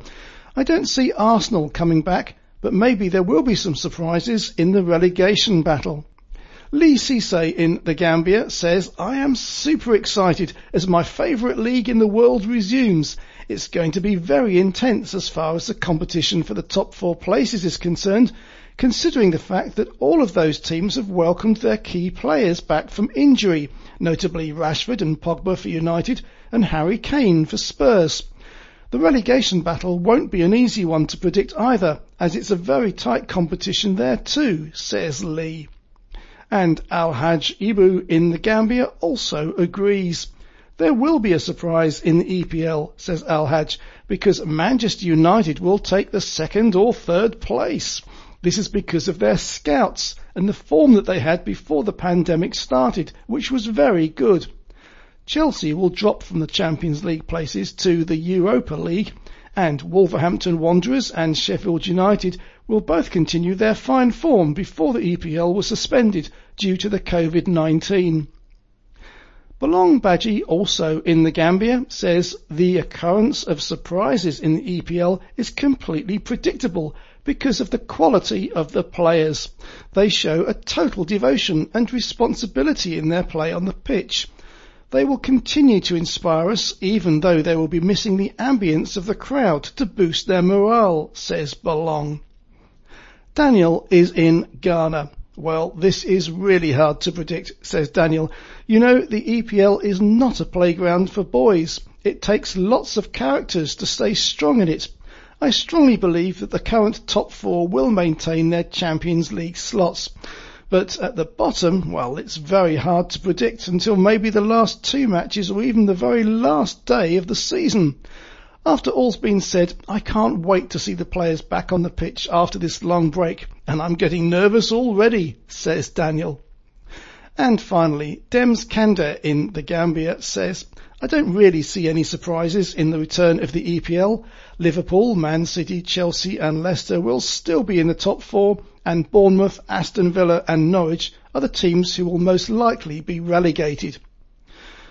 I 0.56 0.64
don't 0.64 0.88
see 0.88 1.12
Arsenal 1.12 1.70
coming 1.70 2.02
back, 2.02 2.34
but 2.60 2.74
maybe 2.74 3.08
there 3.08 3.22
will 3.22 3.42
be 3.42 3.54
some 3.54 3.76
surprises 3.76 4.52
in 4.58 4.72
the 4.72 4.82
relegation 4.82 5.62
battle. 5.62 6.04
Lee 6.70 6.96
Cisse 6.96 7.54
in 7.54 7.80
the 7.84 7.94
Gambia 7.94 8.50
says, 8.50 8.92
I 8.98 9.16
am 9.20 9.36
super 9.36 9.94
excited 9.94 10.52
as 10.70 10.86
my 10.86 11.02
favourite 11.02 11.56
league 11.56 11.88
in 11.88 11.98
the 11.98 12.06
world 12.06 12.44
resumes. 12.44 13.16
It's 13.48 13.68
going 13.68 13.92
to 13.92 14.02
be 14.02 14.16
very 14.16 14.58
intense 14.58 15.14
as 15.14 15.30
far 15.30 15.54
as 15.54 15.66
the 15.66 15.72
competition 15.74 16.42
for 16.42 16.52
the 16.52 16.60
top 16.60 16.92
four 16.92 17.16
places 17.16 17.64
is 17.64 17.78
concerned, 17.78 18.32
considering 18.76 19.30
the 19.30 19.38
fact 19.38 19.76
that 19.76 19.88
all 19.98 20.20
of 20.20 20.34
those 20.34 20.60
teams 20.60 20.96
have 20.96 21.08
welcomed 21.08 21.56
their 21.56 21.78
key 21.78 22.10
players 22.10 22.60
back 22.60 22.90
from 22.90 23.12
injury, 23.14 23.70
notably 23.98 24.52
Rashford 24.52 25.00
and 25.00 25.18
Pogba 25.18 25.56
for 25.56 25.70
United 25.70 26.20
and 26.52 26.62
Harry 26.66 26.98
Kane 26.98 27.46
for 27.46 27.56
Spurs. 27.56 28.24
The 28.90 28.98
relegation 28.98 29.62
battle 29.62 29.98
won't 29.98 30.30
be 30.30 30.42
an 30.42 30.52
easy 30.52 30.84
one 30.84 31.06
to 31.06 31.16
predict 31.16 31.54
either, 31.56 32.00
as 32.20 32.36
it's 32.36 32.50
a 32.50 32.56
very 32.56 32.92
tight 32.92 33.26
competition 33.26 33.96
there 33.96 34.18
too, 34.18 34.70
says 34.74 35.24
Lee. 35.24 35.68
And 36.50 36.80
Al-Hajj 36.90 37.58
Ibu 37.58 38.08
in 38.08 38.30
the 38.30 38.38
Gambia 38.38 38.86
also 39.00 39.54
agrees. 39.56 40.28
There 40.78 40.94
will 40.94 41.18
be 41.18 41.32
a 41.32 41.40
surprise 41.40 42.00
in 42.00 42.18
the 42.18 42.42
EPL, 42.44 42.92
says 42.96 43.22
Al-Hajj, 43.24 43.78
because 44.06 44.44
Manchester 44.46 45.04
United 45.04 45.58
will 45.60 45.78
take 45.78 46.10
the 46.10 46.20
second 46.20 46.74
or 46.74 46.94
third 46.94 47.40
place. 47.40 48.00
This 48.40 48.56
is 48.56 48.68
because 48.68 49.08
of 49.08 49.18
their 49.18 49.36
scouts 49.36 50.14
and 50.34 50.48
the 50.48 50.52
form 50.52 50.94
that 50.94 51.04
they 51.04 51.18
had 51.18 51.44
before 51.44 51.82
the 51.82 51.92
pandemic 51.92 52.54
started, 52.54 53.12
which 53.26 53.50
was 53.50 53.66
very 53.66 54.08
good. 54.08 54.46
Chelsea 55.26 55.74
will 55.74 55.90
drop 55.90 56.22
from 56.22 56.38
the 56.38 56.46
Champions 56.46 57.04
League 57.04 57.26
places 57.26 57.72
to 57.72 58.04
the 58.04 58.16
Europa 58.16 58.76
League 58.76 59.12
and 59.56 59.82
Wolverhampton 59.82 60.60
Wanderers 60.60 61.10
and 61.10 61.36
Sheffield 61.36 61.86
United 61.86 62.38
will 62.68 62.82
both 62.82 63.10
continue 63.10 63.54
their 63.54 63.74
fine 63.74 64.10
form 64.10 64.52
before 64.52 64.92
the 64.92 65.16
EPL 65.16 65.54
was 65.54 65.66
suspended 65.66 66.28
due 66.58 66.76
to 66.76 66.90
the 66.90 67.00
COVID-19. 67.00 68.26
Belong 69.58 70.00
Badgie, 70.00 70.42
also 70.46 71.00
in 71.00 71.22
the 71.22 71.30
Gambia, 71.32 71.86
says 71.88 72.36
the 72.50 72.76
occurrence 72.76 73.42
of 73.42 73.62
surprises 73.62 74.38
in 74.38 74.54
the 74.56 74.80
EPL 74.82 75.20
is 75.36 75.50
completely 75.50 76.18
predictable 76.18 76.94
because 77.24 77.60
of 77.60 77.70
the 77.70 77.78
quality 77.78 78.52
of 78.52 78.70
the 78.72 78.84
players. 78.84 79.48
They 79.94 80.10
show 80.10 80.44
a 80.44 80.54
total 80.54 81.04
devotion 81.04 81.70
and 81.74 81.92
responsibility 81.92 82.98
in 82.98 83.08
their 83.08 83.24
play 83.24 83.50
on 83.50 83.64
the 83.64 83.72
pitch. 83.72 84.28
They 84.90 85.04
will 85.04 85.18
continue 85.18 85.80
to 85.80 85.96
inspire 85.96 86.50
us 86.50 86.74
even 86.80 87.20
though 87.20 87.42
they 87.42 87.56
will 87.56 87.66
be 87.66 87.80
missing 87.80 88.16
the 88.16 88.32
ambience 88.38 88.96
of 88.96 89.06
the 89.06 89.14
crowd 89.14 89.64
to 89.76 89.86
boost 89.86 90.26
their 90.26 90.42
morale, 90.42 91.10
says 91.14 91.54
Belong. 91.54 92.20
Daniel 93.38 93.86
is 93.88 94.10
in 94.10 94.48
Ghana. 94.60 95.12
Well, 95.36 95.70
this 95.70 96.02
is 96.02 96.28
really 96.28 96.72
hard 96.72 97.02
to 97.02 97.12
predict, 97.12 97.52
says 97.64 97.88
Daniel. 97.88 98.32
You 98.66 98.80
know, 98.80 99.00
the 99.02 99.42
EPL 99.42 99.84
is 99.84 100.00
not 100.00 100.40
a 100.40 100.44
playground 100.44 101.08
for 101.08 101.22
boys. 101.22 101.78
It 102.02 102.20
takes 102.20 102.56
lots 102.56 102.96
of 102.96 103.12
characters 103.12 103.76
to 103.76 103.86
stay 103.86 104.14
strong 104.14 104.60
in 104.60 104.66
it. 104.66 104.88
I 105.40 105.50
strongly 105.50 105.96
believe 105.96 106.40
that 106.40 106.50
the 106.50 106.58
current 106.58 107.06
top 107.06 107.30
four 107.30 107.68
will 107.68 107.92
maintain 107.92 108.50
their 108.50 108.64
Champions 108.64 109.32
League 109.32 109.56
slots. 109.56 110.10
But 110.68 110.98
at 110.98 111.14
the 111.14 111.24
bottom, 111.24 111.92
well, 111.92 112.16
it's 112.16 112.36
very 112.36 112.74
hard 112.74 113.10
to 113.10 113.20
predict 113.20 113.68
until 113.68 113.94
maybe 113.94 114.30
the 114.30 114.40
last 114.40 114.82
two 114.82 115.06
matches 115.06 115.48
or 115.48 115.62
even 115.62 115.86
the 115.86 115.94
very 115.94 116.24
last 116.24 116.86
day 116.86 117.18
of 117.18 117.28
the 117.28 117.36
season. 117.36 118.00
After 118.70 118.90
all's 118.90 119.16
been 119.16 119.40
said, 119.40 119.72
I 119.88 119.98
can't 119.98 120.40
wait 120.40 120.68
to 120.70 120.78
see 120.78 120.92
the 120.92 121.06
players 121.06 121.40
back 121.40 121.72
on 121.72 121.82
the 121.82 121.88
pitch 121.88 122.28
after 122.30 122.58
this 122.58 122.84
long 122.84 123.08
break, 123.08 123.46
and 123.66 123.80
I'm 123.80 123.94
getting 123.94 124.28
nervous 124.28 124.72
already, 124.72 125.38
says 125.48 125.88
Daniel. 125.88 126.42
And 127.38 127.58
finally, 127.62 128.24
Dems 128.30 128.68
Kanda 128.68 129.26
in 129.26 129.54
the 129.54 129.62
Gambia 129.62 130.20
says, 130.20 130.66
I 131.00 131.06
don't 131.06 131.32
really 131.32 131.62
see 131.62 131.88
any 131.88 132.02
surprises 132.02 132.74
in 132.74 132.90
the 132.90 132.98
return 132.98 133.42
of 133.42 133.52
the 133.52 133.80
EPL. 133.80 134.26
Liverpool, 134.58 135.14
Man 135.14 135.46
City, 135.46 135.80
Chelsea 135.80 136.36
and 136.36 136.62
Leicester 136.62 137.00
will 137.00 137.20
still 137.20 137.62
be 137.62 137.80
in 137.80 137.86
the 137.88 137.94
top 137.94 138.20
four 138.20 138.58
and 138.84 139.10
Bournemouth, 139.10 139.60
Aston 139.66 140.12
Villa 140.12 140.44
and 140.46 140.70
Norwich 140.70 141.14
are 141.34 141.40
the 141.40 141.48
teams 141.48 141.96
who 141.96 142.04
will 142.04 142.18
most 142.18 142.50
likely 142.50 143.00
be 143.00 143.18
relegated. 143.18 143.96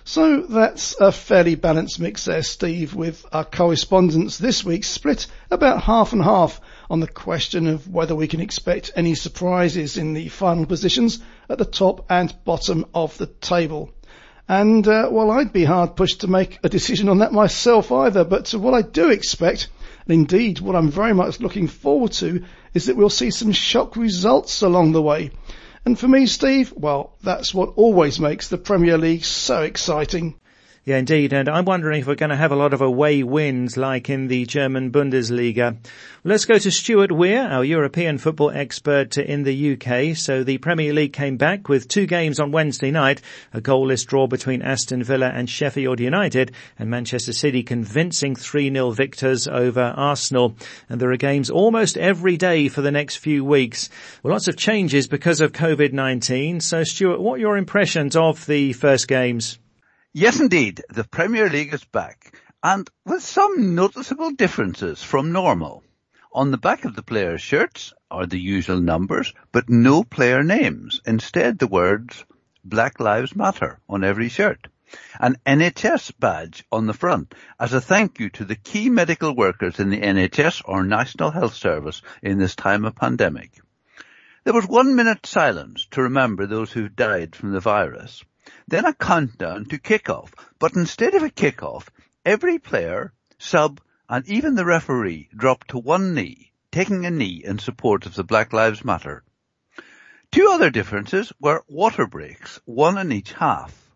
So 0.07 0.39
that's 0.39 0.95
a 1.01 1.11
fairly 1.11 1.55
balanced 1.55 1.99
mix 1.99 2.23
there, 2.23 2.41
Steve, 2.41 2.95
with 2.95 3.25
our 3.33 3.43
correspondents 3.43 4.37
this 4.37 4.63
week 4.63 4.85
split 4.85 5.27
about 5.51 5.83
half 5.83 6.13
and 6.13 6.23
half 6.23 6.61
on 6.89 7.01
the 7.01 7.09
question 7.09 7.67
of 7.67 7.89
whether 7.89 8.15
we 8.15 8.29
can 8.29 8.39
expect 8.39 8.93
any 8.95 9.15
surprises 9.15 9.97
in 9.97 10.13
the 10.13 10.29
final 10.29 10.65
positions 10.65 11.19
at 11.49 11.57
the 11.57 11.65
top 11.65 12.05
and 12.09 12.33
bottom 12.45 12.85
of 12.93 13.17
the 13.17 13.25
table. 13.25 13.91
And, 14.47 14.87
uh, 14.87 15.09
well, 15.11 15.29
I'd 15.29 15.51
be 15.51 15.65
hard 15.65 15.97
pushed 15.97 16.21
to 16.21 16.27
make 16.27 16.57
a 16.63 16.69
decision 16.69 17.09
on 17.09 17.17
that 17.17 17.33
myself 17.33 17.91
either, 17.91 18.23
but 18.23 18.53
what 18.53 18.73
I 18.73 18.83
do 18.83 19.09
expect, 19.09 19.67
and 20.05 20.13
indeed 20.13 20.61
what 20.61 20.77
I'm 20.77 20.89
very 20.89 21.13
much 21.13 21.41
looking 21.41 21.67
forward 21.67 22.13
to, 22.13 22.45
is 22.73 22.85
that 22.85 22.95
we'll 22.95 23.09
see 23.09 23.29
some 23.29 23.51
shock 23.51 23.97
results 23.97 24.61
along 24.61 24.93
the 24.93 25.01
way. 25.01 25.31
And 25.87 25.97
for 25.97 26.09
me, 26.09 26.25
Steve, 26.25 26.73
well, 26.75 27.15
that's 27.23 27.53
what 27.53 27.77
always 27.77 28.19
makes 28.19 28.49
the 28.49 28.57
Premier 28.57 28.97
League 28.97 29.23
so 29.23 29.61
exciting. 29.61 30.37
Yeah, 30.87 30.99
indeed. 30.99 31.33
And 31.33 31.49
I'm 31.49 31.65
wondering 31.65 31.99
if 31.99 32.07
we're 32.07 32.15
going 32.15 32.29
to 32.29 32.37
have 32.37 32.53
a 32.53 32.55
lot 32.55 32.73
of 32.73 32.79
away 32.79 33.21
wins 33.21 33.75
like 33.75 34.09
in 34.09 34.29
the 34.29 34.45
German 34.45 34.89
Bundesliga. 34.89 35.75
Let's 36.23 36.45
go 36.45 36.57
to 36.57 36.71
Stuart 36.71 37.11
Weir, 37.11 37.45
our 37.45 37.65
European 37.65 38.17
football 38.17 38.51
expert 38.51 39.17
in 39.17 39.43
the 39.43 39.73
UK. 39.73 40.15
So 40.15 40.45
the 40.45 40.59
Premier 40.59 40.93
League 40.93 41.11
came 41.11 41.35
back 41.35 41.67
with 41.67 41.89
two 41.89 42.05
games 42.05 42.39
on 42.39 42.53
Wednesday 42.53 42.89
night, 42.89 43.21
a 43.53 43.59
goalless 43.59 44.07
draw 44.07 44.27
between 44.27 44.61
Aston 44.61 45.03
Villa 45.03 45.27
and 45.27 45.49
Sheffield 45.49 45.99
United 45.99 46.53
and 46.79 46.89
Manchester 46.89 47.33
City 47.33 47.63
convincing 47.63 48.35
3-0 48.35 48.95
victors 48.95 49.45
over 49.45 49.93
Arsenal. 49.97 50.55
And 50.87 51.01
there 51.01 51.11
are 51.11 51.17
games 51.17 51.49
almost 51.49 51.97
every 51.97 52.37
day 52.37 52.69
for 52.69 52.79
the 52.79 52.91
next 52.91 53.17
few 53.17 53.43
weeks. 53.43 53.89
Well, 54.23 54.31
lots 54.31 54.47
of 54.47 54.55
changes 54.55 55.09
because 55.09 55.41
of 55.41 55.51
COVID-19. 55.51 56.61
So 56.61 56.85
Stuart, 56.85 57.19
what 57.19 57.33
are 57.33 57.39
your 57.39 57.57
impressions 57.57 58.15
of 58.15 58.45
the 58.45 58.71
first 58.71 59.09
games? 59.09 59.59
Yes, 60.19 60.39
indeed. 60.39 60.83
The 60.89 61.03
Premier 61.03 61.47
League 61.47 61.75
is 61.75 61.83
back 61.83 62.35
and 62.63 62.89
with 63.05 63.21
some 63.21 63.75
noticeable 63.75 64.31
differences 64.31 65.03
from 65.03 65.31
normal. 65.31 65.83
On 66.33 66.49
the 66.49 66.57
back 66.57 66.85
of 66.85 66.95
the 66.95 67.03
players' 67.03 67.43
shirts 67.43 67.93
are 68.09 68.25
the 68.25 68.39
usual 68.39 68.81
numbers, 68.81 69.31
but 69.51 69.69
no 69.69 70.03
player 70.03 70.41
names. 70.41 71.01
Instead, 71.05 71.59
the 71.59 71.67
words 71.67 72.25
Black 72.65 72.99
Lives 72.99 73.35
Matter 73.35 73.79
on 73.87 74.03
every 74.03 74.27
shirt. 74.27 74.67
An 75.19 75.37
NHS 75.45 76.13
badge 76.19 76.65
on 76.71 76.87
the 76.87 76.95
front 76.95 77.35
as 77.59 77.73
a 77.73 77.79
thank 77.79 78.19
you 78.19 78.31
to 78.31 78.43
the 78.43 78.55
key 78.55 78.89
medical 78.89 79.35
workers 79.35 79.79
in 79.79 79.91
the 79.91 80.01
NHS 80.01 80.63
or 80.65 80.83
National 80.83 81.29
Health 81.29 81.53
Service 81.53 82.01
in 82.23 82.39
this 82.39 82.55
time 82.55 82.85
of 82.85 82.95
pandemic. 82.95 83.51
There 84.45 84.55
was 84.55 84.65
one 84.65 84.95
minute 84.95 85.27
silence 85.27 85.85
to 85.91 86.01
remember 86.01 86.47
those 86.47 86.71
who 86.71 86.89
died 86.89 87.35
from 87.35 87.51
the 87.51 87.59
virus. 87.59 88.23
Then 88.67 88.85
a 88.85 88.93
countdown 88.93 89.65
to 89.65 89.77
kick-off. 89.77 90.33
But 90.59 90.75
instead 90.75 91.13
of 91.15 91.23
a 91.23 91.29
kick-off, 91.29 91.89
every 92.25 92.59
player, 92.59 93.13
sub, 93.37 93.81
and 94.09 94.27
even 94.27 94.55
the 94.55 94.65
referee 94.65 95.29
dropped 95.35 95.69
to 95.69 95.77
one 95.77 96.13
knee, 96.13 96.51
taking 96.71 97.05
a 97.05 97.11
knee 97.11 97.41
in 97.43 97.59
support 97.59 98.05
of 98.05 98.15
the 98.15 98.23
Black 98.23 98.53
Lives 98.53 98.85
Matter. 98.85 99.23
Two 100.31 100.49
other 100.51 100.69
differences 100.69 101.31
were 101.39 101.63
water 101.67 102.07
breaks, 102.07 102.59
one 102.65 102.97
in 102.97 103.11
each 103.11 103.33
half. 103.33 103.91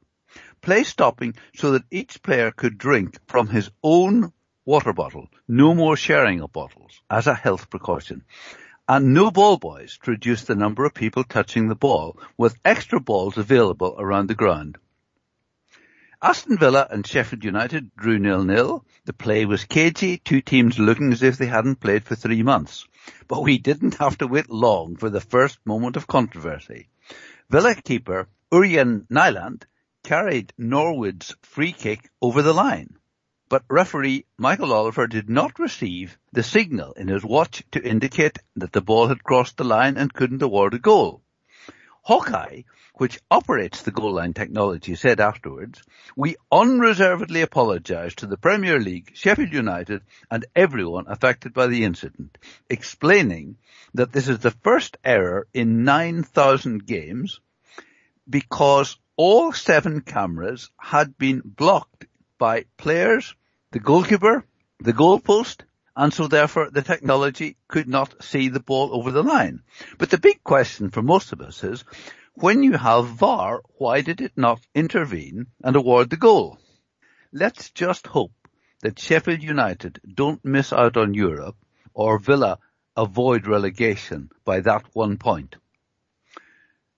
Play 0.61 0.83
stopping 0.83 1.35
so 1.55 1.71
that 1.71 1.83
each 1.91 2.21
player 2.21 2.51
could 2.51 2.77
drink 2.77 3.17
from 3.27 3.47
his 3.47 3.69
own 3.83 4.31
water 4.65 4.93
bottle, 4.93 5.27
no 5.47 5.73
more 5.73 5.97
sharing 5.97 6.41
of 6.41 6.53
bottles, 6.53 7.01
as 7.09 7.27
a 7.27 7.33
health 7.33 7.69
precaution 7.69 8.23
and 8.91 9.13
no 9.13 9.31
ball 9.31 9.55
boys 9.55 9.97
to 10.03 10.11
reduce 10.11 10.43
the 10.43 10.53
number 10.53 10.83
of 10.83 10.93
people 10.93 11.23
touching 11.23 11.69
the 11.69 11.75
ball 11.75 12.19
with 12.37 12.59
extra 12.65 12.99
balls 12.99 13.37
available 13.37 13.95
around 13.97 14.27
the 14.27 14.35
ground. 14.35 14.77
Aston 16.21 16.57
Villa 16.57 16.85
and 16.91 17.07
Sheffield 17.07 17.45
United 17.45 17.95
drew 17.95 18.19
nil-nil. 18.19 18.83
The 19.05 19.13
play 19.13 19.45
was 19.45 19.63
cagey, 19.63 20.17
two 20.17 20.41
teams 20.41 20.77
looking 20.77 21.13
as 21.13 21.23
if 21.23 21.37
they 21.37 21.45
hadn't 21.45 21.79
played 21.79 22.03
for 22.03 22.15
three 22.15 22.43
months. 22.43 22.85
But 23.29 23.43
we 23.43 23.59
didn't 23.59 23.95
have 23.95 24.17
to 24.17 24.27
wait 24.27 24.49
long 24.49 24.97
for 24.97 25.09
the 25.09 25.21
first 25.21 25.57
moment 25.63 25.95
of 25.95 26.05
controversy. 26.05 26.89
Villa 27.49 27.75
keeper 27.75 28.27
Ørjan 28.51 29.05
Nyland 29.09 29.67
carried 30.03 30.51
Norwood's 30.57 31.33
free 31.43 31.71
kick 31.71 32.09
over 32.21 32.41
the 32.41 32.53
line. 32.53 32.97
But 33.51 33.65
referee 33.67 34.23
Michael 34.37 34.71
Oliver 34.71 35.07
did 35.07 35.29
not 35.29 35.59
receive 35.59 36.17
the 36.31 36.41
signal 36.41 36.93
in 36.93 37.09
his 37.09 37.21
watch 37.21 37.61
to 37.71 37.83
indicate 37.83 38.39
that 38.55 38.71
the 38.71 38.79
ball 38.79 39.07
had 39.07 39.25
crossed 39.25 39.57
the 39.57 39.65
line 39.65 39.97
and 39.97 40.13
couldn't 40.13 40.41
award 40.41 40.73
a 40.73 40.79
goal. 40.79 41.21
Hawkeye, 42.03 42.61
which 42.93 43.19
operates 43.29 43.81
the 43.81 43.91
goal 43.91 44.13
line 44.13 44.33
technology, 44.33 44.95
said 44.95 45.19
afterwards, 45.19 45.83
we 46.15 46.37
unreservedly 46.49 47.41
apologise 47.41 48.15
to 48.15 48.25
the 48.25 48.37
Premier 48.37 48.79
League, 48.79 49.11
Sheffield 49.15 49.51
United 49.51 50.01
and 50.29 50.45
everyone 50.55 51.07
affected 51.09 51.53
by 51.53 51.67
the 51.67 51.83
incident, 51.83 52.37
explaining 52.69 53.57
that 53.93 54.13
this 54.13 54.29
is 54.29 54.39
the 54.39 54.51
first 54.51 54.95
error 55.03 55.45
in 55.53 55.83
9,000 55.83 56.85
games 56.85 57.41
because 58.29 58.97
all 59.17 59.51
seven 59.51 59.99
cameras 59.99 60.69
had 60.77 61.17
been 61.17 61.41
blocked 61.43 62.05
by 62.37 62.63
players, 62.77 63.35
the 63.71 63.79
goalkeeper, 63.79 64.45
the 64.79 64.93
goalpost, 64.93 65.61
and 65.95 66.13
so 66.13 66.27
therefore 66.27 66.69
the 66.69 66.81
technology 66.81 67.57
could 67.67 67.87
not 67.87 68.23
see 68.23 68.49
the 68.49 68.59
ball 68.59 68.93
over 68.93 69.11
the 69.11 69.23
line. 69.23 69.61
But 69.97 70.09
the 70.09 70.17
big 70.17 70.43
question 70.43 70.89
for 70.89 71.01
most 71.01 71.33
of 71.33 71.41
us 71.41 71.63
is, 71.63 71.83
when 72.33 72.63
you 72.63 72.73
have 72.73 73.07
VAR, 73.07 73.61
why 73.77 74.01
did 74.01 74.21
it 74.21 74.33
not 74.35 74.61
intervene 74.73 75.47
and 75.63 75.75
award 75.75 76.09
the 76.09 76.17
goal? 76.17 76.59
Let's 77.33 77.69
just 77.71 78.07
hope 78.07 78.33
that 78.81 78.99
Sheffield 78.99 79.43
United 79.43 79.99
don't 80.13 80.43
miss 80.43 80.73
out 80.73 80.97
on 80.97 81.13
Europe 81.13 81.55
or 81.93 82.19
Villa 82.19 82.59
avoid 82.95 83.47
relegation 83.47 84.29
by 84.43 84.61
that 84.61 84.83
one 84.93 85.17
point. 85.17 85.55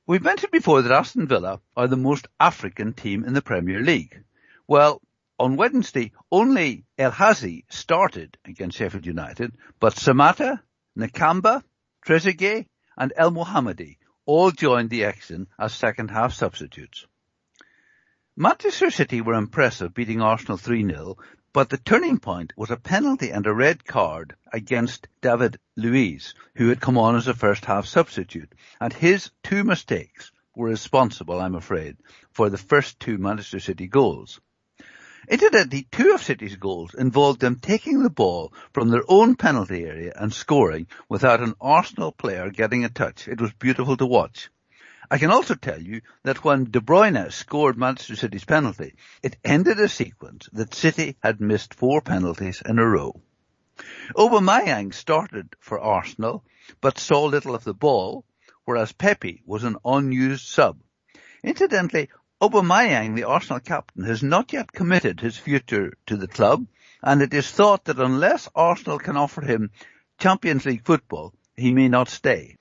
We've 0.05 0.23
mentioned 0.23 0.51
before 0.51 0.81
that 0.81 0.91
Aston 0.91 1.27
Villa 1.27 1.61
are 1.77 1.87
the 1.87 1.97
most 1.97 2.27
African 2.39 2.93
team 2.93 3.23
in 3.23 3.33
the 3.33 3.41
Premier 3.41 3.81
League. 3.81 4.23
Well, 4.67 5.01
on 5.39 5.55
Wednesday, 5.55 6.11
only 6.31 6.85
El 6.97 7.11
Ghazi 7.11 7.65
started 7.69 8.37
against 8.45 8.77
Sheffield 8.77 9.05
United, 9.05 9.53
but 9.79 9.95
Samatta, 9.95 10.61
Nakamba, 10.97 11.63
Trezeguet 12.05 12.67
and 12.97 13.13
Elmohamady 13.17 13.97
all 14.25 14.51
joined 14.51 14.89
the 14.89 15.05
action 15.05 15.47
as 15.57 15.73
second 15.73 16.09
half 16.11 16.33
substitutes. 16.33 17.05
Manchester 18.35 18.89
City 18.89 19.21
were 19.21 19.33
impressive 19.33 19.93
beating 19.93 20.21
Arsenal 20.21 20.57
3-0, 20.57 21.17
but 21.51 21.69
the 21.69 21.77
turning 21.77 22.19
point 22.19 22.53
was 22.57 22.71
a 22.71 22.77
penalty 22.77 23.29
and 23.29 23.45
a 23.45 23.53
red 23.53 23.85
card 23.85 24.35
against 24.51 25.07
David 25.21 25.59
Luiz, 25.75 26.33
who 26.55 26.69
had 26.69 26.81
come 26.81 26.97
on 26.97 27.15
as 27.15 27.27
a 27.27 27.33
first 27.33 27.65
half 27.65 27.85
substitute. 27.85 28.53
And 28.81 28.91
his 28.91 29.29
two 29.43 29.63
mistakes 29.63 30.31
were 30.55 30.69
responsible, 30.69 31.39
I'm 31.39 31.55
afraid, 31.55 31.97
for 32.31 32.49
the 32.49 32.57
first 32.57 32.99
two 32.99 33.17
Manchester 33.17 33.59
City 33.59 33.87
goals. 33.87 34.39
Incidentally, 35.29 35.87
two 35.91 36.13
of 36.13 36.21
City's 36.21 36.57
goals 36.57 36.93
involved 36.93 37.39
them 37.39 37.57
taking 37.59 38.03
the 38.03 38.09
ball 38.09 38.53
from 38.73 38.89
their 38.89 39.03
own 39.07 39.35
penalty 39.35 39.85
area 39.85 40.11
and 40.15 40.33
scoring 40.33 40.87
without 41.07 41.41
an 41.41 41.53
Arsenal 41.61 42.11
player 42.11 42.49
getting 42.49 42.83
a 42.83 42.89
touch. 42.89 43.27
It 43.27 43.39
was 43.39 43.53
beautiful 43.53 43.95
to 43.97 44.05
watch. 44.05 44.49
I 45.09 45.17
can 45.17 45.31
also 45.31 45.55
tell 45.55 45.81
you 45.81 46.01
that 46.23 46.43
when 46.43 46.71
De 46.71 46.81
Bruyne 46.81 47.31
scored 47.31 47.77
Manchester 47.77 48.15
City's 48.15 48.45
penalty, 48.45 48.95
it 49.21 49.37
ended 49.45 49.79
a 49.79 49.87
sequence 49.87 50.49
that 50.53 50.73
City 50.73 51.15
had 51.23 51.39
missed 51.39 51.73
four 51.73 52.01
penalties 52.01 52.61
in 52.65 52.79
a 52.79 52.85
row. 52.85 53.21
Aubameyang 54.15 54.93
started 54.93 55.55
for 55.59 55.79
Arsenal, 55.79 56.43
but 56.81 56.97
saw 56.97 57.25
little 57.25 57.55
of 57.55 57.63
the 57.63 57.73
ball, 57.73 58.25
whereas 58.65 58.91
Pepe 58.91 59.41
was 59.45 59.63
an 59.63 59.77
unused 59.85 60.47
sub. 60.47 60.79
Incidentally, 61.43 62.09
Aubameyang, 62.43 63.15
the 63.15 63.23
Arsenal 63.23 63.61
captain, 63.61 64.03
has 64.03 64.21
not 64.21 64.51
yet 64.51 64.69
committed 64.69 65.21
his 65.21 65.37
future 65.37 65.93
to 66.07 66.17
the 66.17 66.27
club, 66.27 66.65
and 67.01 67.21
it 67.21 67.33
is 67.33 67.49
thought 67.49 67.85
that 67.85 67.99
unless 67.99 68.49
Arsenal 68.53 68.99
can 68.99 69.15
offer 69.15 69.39
him 69.39 69.71
Champions 70.19 70.65
League 70.65 70.83
football, 70.83 71.33
he 71.55 71.71
may 71.71 71.87
not 71.87 72.09
stay. 72.09 72.57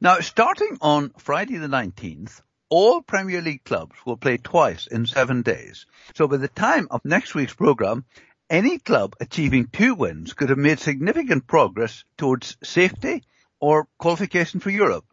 Now, 0.00 0.18
starting 0.18 0.78
on 0.80 1.12
Friday 1.16 1.58
the 1.58 1.68
19th, 1.68 2.40
all 2.70 3.02
Premier 3.02 3.40
League 3.40 3.62
clubs 3.62 3.94
will 4.04 4.16
play 4.16 4.36
twice 4.36 4.88
in 4.88 5.06
seven 5.06 5.42
days. 5.42 5.86
So 6.16 6.26
by 6.26 6.38
the 6.38 6.48
time 6.48 6.88
of 6.90 7.04
next 7.04 7.32
week's 7.32 7.54
programme, 7.54 8.04
any 8.48 8.78
club 8.78 9.14
achieving 9.20 9.68
two 9.68 9.94
wins 9.94 10.32
could 10.32 10.48
have 10.48 10.58
made 10.58 10.80
significant 10.80 11.46
progress 11.46 12.02
towards 12.18 12.56
safety 12.64 13.22
or 13.60 13.86
qualification 13.96 14.58
for 14.58 14.70
Europe. 14.70 15.04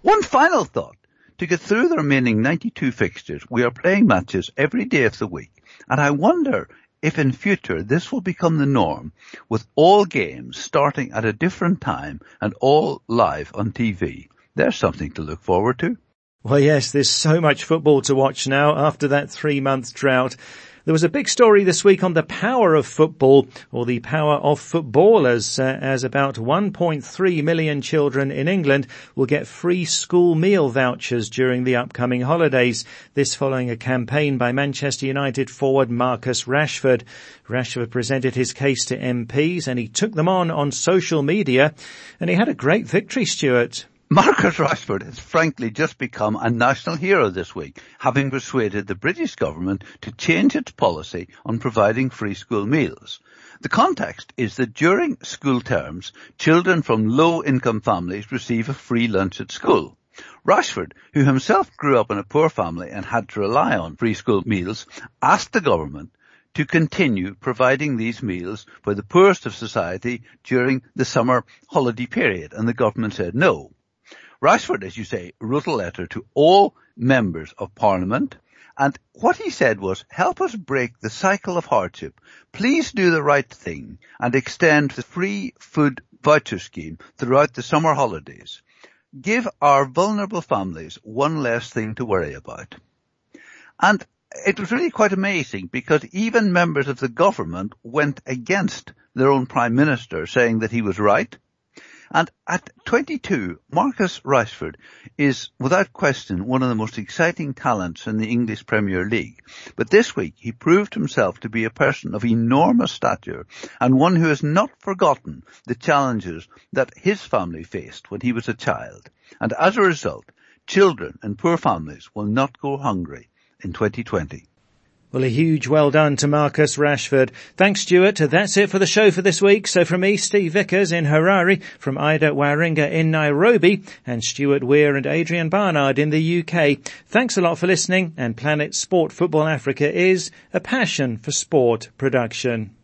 One 0.00 0.24
final 0.24 0.64
thought. 0.64 0.96
To 1.38 1.46
get 1.46 1.60
through 1.60 1.88
the 1.88 1.96
remaining 1.96 2.42
92 2.42 2.92
fixtures, 2.92 3.42
we 3.50 3.64
are 3.64 3.70
playing 3.70 4.06
matches 4.06 4.50
every 4.56 4.84
day 4.84 5.04
of 5.04 5.18
the 5.18 5.26
week. 5.26 5.62
And 5.88 6.00
I 6.00 6.10
wonder 6.10 6.68
if 7.00 7.18
in 7.18 7.32
future 7.32 7.82
this 7.82 8.12
will 8.12 8.20
become 8.20 8.58
the 8.58 8.66
norm 8.66 9.12
with 9.48 9.66
all 9.74 10.04
games 10.04 10.58
starting 10.58 11.12
at 11.12 11.24
a 11.24 11.32
different 11.32 11.80
time 11.80 12.20
and 12.40 12.54
all 12.60 13.02
live 13.08 13.50
on 13.54 13.72
TV. 13.72 14.28
There's 14.54 14.76
something 14.76 15.10
to 15.12 15.22
look 15.22 15.42
forward 15.42 15.78
to. 15.80 15.96
Well, 16.44 16.60
yes, 16.60 16.92
there's 16.92 17.10
so 17.10 17.40
much 17.40 17.64
football 17.64 18.02
to 18.02 18.14
watch 18.14 18.46
now 18.46 18.76
after 18.76 19.08
that 19.08 19.30
three 19.30 19.60
month 19.60 19.94
drought. 19.94 20.36
There 20.84 20.92
was 20.92 21.04
a 21.04 21.08
big 21.08 21.28
story 21.28 21.62
this 21.62 21.84
week 21.84 22.02
on 22.02 22.14
the 22.14 22.24
power 22.24 22.74
of 22.74 22.86
football 22.86 23.46
or 23.70 23.86
the 23.86 24.00
power 24.00 24.34
of 24.34 24.58
footballers 24.58 25.60
uh, 25.60 25.78
as 25.80 26.02
about 26.02 26.34
1.3 26.34 27.44
million 27.44 27.80
children 27.80 28.32
in 28.32 28.48
England 28.48 28.88
will 29.14 29.26
get 29.26 29.46
free 29.46 29.84
school 29.84 30.34
meal 30.34 30.70
vouchers 30.70 31.30
during 31.30 31.62
the 31.62 31.76
upcoming 31.76 32.22
holidays. 32.22 32.84
This 33.14 33.32
following 33.32 33.70
a 33.70 33.76
campaign 33.76 34.38
by 34.38 34.50
Manchester 34.50 35.06
United 35.06 35.50
forward 35.50 35.88
Marcus 35.88 36.46
Rashford. 36.46 37.04
Rashford 37.48 37.90
presented 37.90 38.34
his 38.34 38.52
case 38.52 38.84
to 38.86 38.98
MPs 38.98 39.68
and 39.68 39.78
he 39.78 39.86
took 39.86 40.14
them 40.14 40.28
on 40.28 40.50
on 40.50 40.72
social 40.72 41.22
media 41.22 41.74
and 42.18 42.28
he 42.28 42.34
had 42.34 42.48
a 42.48 42.54
great 42.54 42.88
victory, 42.88 43.24
Stuart. 43.24 43.86
Marcus 44.14 44.58
Rashford 44.58 45.02
has 45.04 45.18
frankly 45.18 45.70
just 45.70 45.96
become 45.96 46.36
a 46.36 46.50
national 46.50 46.96
hero 46.96 47.30
this 47.30 47.54
week, 47.54 47.80
having 47.98 48.30
persuaded 48.30 48.86
the 48.86 48.94
British 48.94 49.36
government 49.36 49.84
to 50.02 50.12
change 50.12 50.54
its 50.54 50.70
policy 50.70 51.28
on 51.46 51.58
providing 51.58 52.10
free 52.10 52.34
school 52.34 52.66
meals. 52.66 53.20
The 53.62 53.70
context 53.70 54.34
is 54.36 54.56
that 54.56 54.74
during 54.74 55.16
school 55.22 55.62
terms, 55.62 56.12
children 56.36 56.82
from 56.82 57.08
low 57.08 57.42
income 57.42 57.80
families 57.80 58.30
receive 58.30 58.68
a 58.68 58.74
free 58.74 59.08
lunch 59.08 59.40
at 59.40 59.50
school. 59.50 59.96
Rashford, 60.46 60.92
who 61.14 61.24
himself 61.24 61.74
grew 61.78 61.98
up 61.98 62.10
in 62.10 62.18
a 62.18 62.22
poor 62.22 62.50
family 62.50 62.90
and 62.90 63.06
had 63.06 63.30
to 63.30 63.40
rely 63.40 63.78
on 63.78 63.96
free 63.96 64.12
school 64.12 64.42
meals, 64.44 64.84
asked 65.22 65.54
the 65.54 65.62
government 65.62 66.10
to 66.52 66.66
continue 66.66 67.34
providing 67.34 67.96
these 67.96 68.22
meals 68.22 68.66
for 68.82 68.94
the 68.94 69.02
poorest 69.02 69.46
of 69.46 69.54
society 69.54 70.20
during 70.44 70.82
the 70.94 71.06
summer 71.06 71.46
holiday 71.68 72.04
period, 72.04 72.52
and 72.52 72.68
the 72.68 72.74
government 72.74 73.14
said 73.14 73.34
no. 73.34 73.72
Rashford, 74.42 74.82
as 74.82 74.96
you 74.96 75.04
say, 75.04 75.32
wrote 75.40 75.66
a 75.66 75.72
letter 75.72 76.06
to 76.08 76.26
all 76.34 76.74
members 76.96 77.54
of 77.56 77.74
parliament 77.74 78.36
and 78.76 78.98
what 79.12 79.36
he 79.36 79.50
said 79.50 79.80
was, 79.80 80.04
help 80.08 80.40
us 80.40 80.54
break 80.54 80.98
the 80.98 81.10
cycle 81.10 81.58
of 81.58 81.66
hardship. 81.66 82.20
Please 82.52 82.92
do 82.92 83.10
the 83.10 83.22
right 83.22 83.48
thing 83.48 83.98
and 84.18 84.34
extend 84.34 84.92
the 84.92 85.02
free 85.02 85.54
food 85.58 86.02
voucher 86.22 86.58
scheme 86.58 86.98
throughout 87.18 87.52
the 87.52 87.62
summer 87.62 87.94
holidays. 87.94 88.62
Give 89.20 89.46
our 89.60 89.84
vulnerable 89.84 90.40
families 90.40 90.98
one 91.02 91.42
less 91.42 91.68
thing 91.68 91.94
to 91.96 92.06
worry 92.06 92.32
about. 92.32 92.74
And 93.80 94.04
it 94.46 94.58
was 94.58 94.72
really 94.72 94.90
quite 94.90 95.12
amazing 95.12 95.66
because 95.66 96.04
even 96.06 96.52
members 96.52 96.88
of 96.88 96.98
the 96.98 97.08
government 97.08 97.74
went 97.82 98.20
against 98.24 98.92
their 99.14 99.30
own 99.30 99.44
prime 99.44 99.74
minister 99.74 100.26
saying 100.26 100.60
that 100.60 100.70
he 100.70 100.80
was 100.80 100.98
right 100.98 101.36
and 102.14 102.30
at 102.46 102.68
22, 102.84 103.58
Marcus 103.70 104.20
Rashford 104.20 104.76
is 105.16 105.48
without 105.58 105.94
question 105.94 106.44
one 106.44 106.62
of 106.62 106.68
the 106.68 106.74
most 106.74 106.98
exciting 106.98 107.54
talents 107.54 108.06
in 108.06 108.18
the 108.18 108.28
English 108.28 108.66
Premier 108.66 109.08
League. 109.08 109.42
But 109.76 109.88
this 109.88 110.14
week 110.14 110.34
he 110.36 110.52
proved 110.52 110.92
himself 110.92 111.40
to 111.40 111.48
be 111.48 111.64
a 111.64 111.70
person 111.70 112.14
of 112.14 112.24
enormous 112.24 112.92
stature 112.92 113.46
and 113.80 113.98
one 113.98 114.16
who 114.16 114.28
has 114.28 114.42
not 114.42 114.70
forgotten 114.78 115.42
the 115.64 115.74
challenges 115.74 116.46
that 116.74 116.92
his 116.96 117.22
family 117.22 117.62
faced 117.62 118.10
when 118.10 118.20
he 118.20 118.32
was 118.32 118.46
a 118.46 118.54
child. 118.54 119.08
And 119.40 119.54
as 119.54 119.78
a 119.78 119.82
result, 119.82 120.26
children 120.66 121.18
in 121.22 121.36
poor 121.36 121.56
families 121.56 122.10
will 122.14 122.26
not 122.26 122.58
go 122.58 122.76
hungry 122.76 123.30
in 123.64 123.72
2020. 123.72 124.44
Well, 125.12 125.24
a 125.24 125.28
huge 125.28 125.68
well 125.68 125.90
done 125.90 126.16
to 126.16 126.26
Marcus 126.26 126.78
Rashford. 126.78 127.32
Thanks, 127.58 127.82
Stuart. 127.82 128.16
That's 128.16 128.56
it 128.56 128.70
for 128.70 128.78
the 128.78 128.86
show 128.86 129.10
for 129.10 129.20
this 129.20 129.42
week. 129.42 129.66
So 129.66 129.84
from 129.84 130.00
me, 130.00 130.16
Steve 130.16 130.54
Vickers 130.54 130.90
in 130.90 131.04
Harare, 131.04 131.62
from 131.78 131.98
Ida 131.98 132.30
Waringa 132.30 132.90
in 132.90 133.10
Nairobi, 133.10 133.82
and 134.06 134.24
Stuart 134.24 134.64
Weir 134.64 134.96
and 134.96 135.06
Adrian 135.06 135.50
Barnard 135.50 135.98
in 135.98 136.08
the 136.08 136.40
UK. 136.40 136.78
Thanks 137.08 137.36
a 137.36 137.42
lot 137.42 137.58
for 137.58 137.66
listening, 137.66 138.14
and 138.16 138.38
Planet 138.38 138.74
Sport 138.74 139.12
Football 139.12 139.48
Africa 139.48 139.94
is 139.94 140.30
a 140.54 140.60
passion 140.60 141.18
for 141.18 141.30
sport 141.30 141.90
production. 141.98 142.74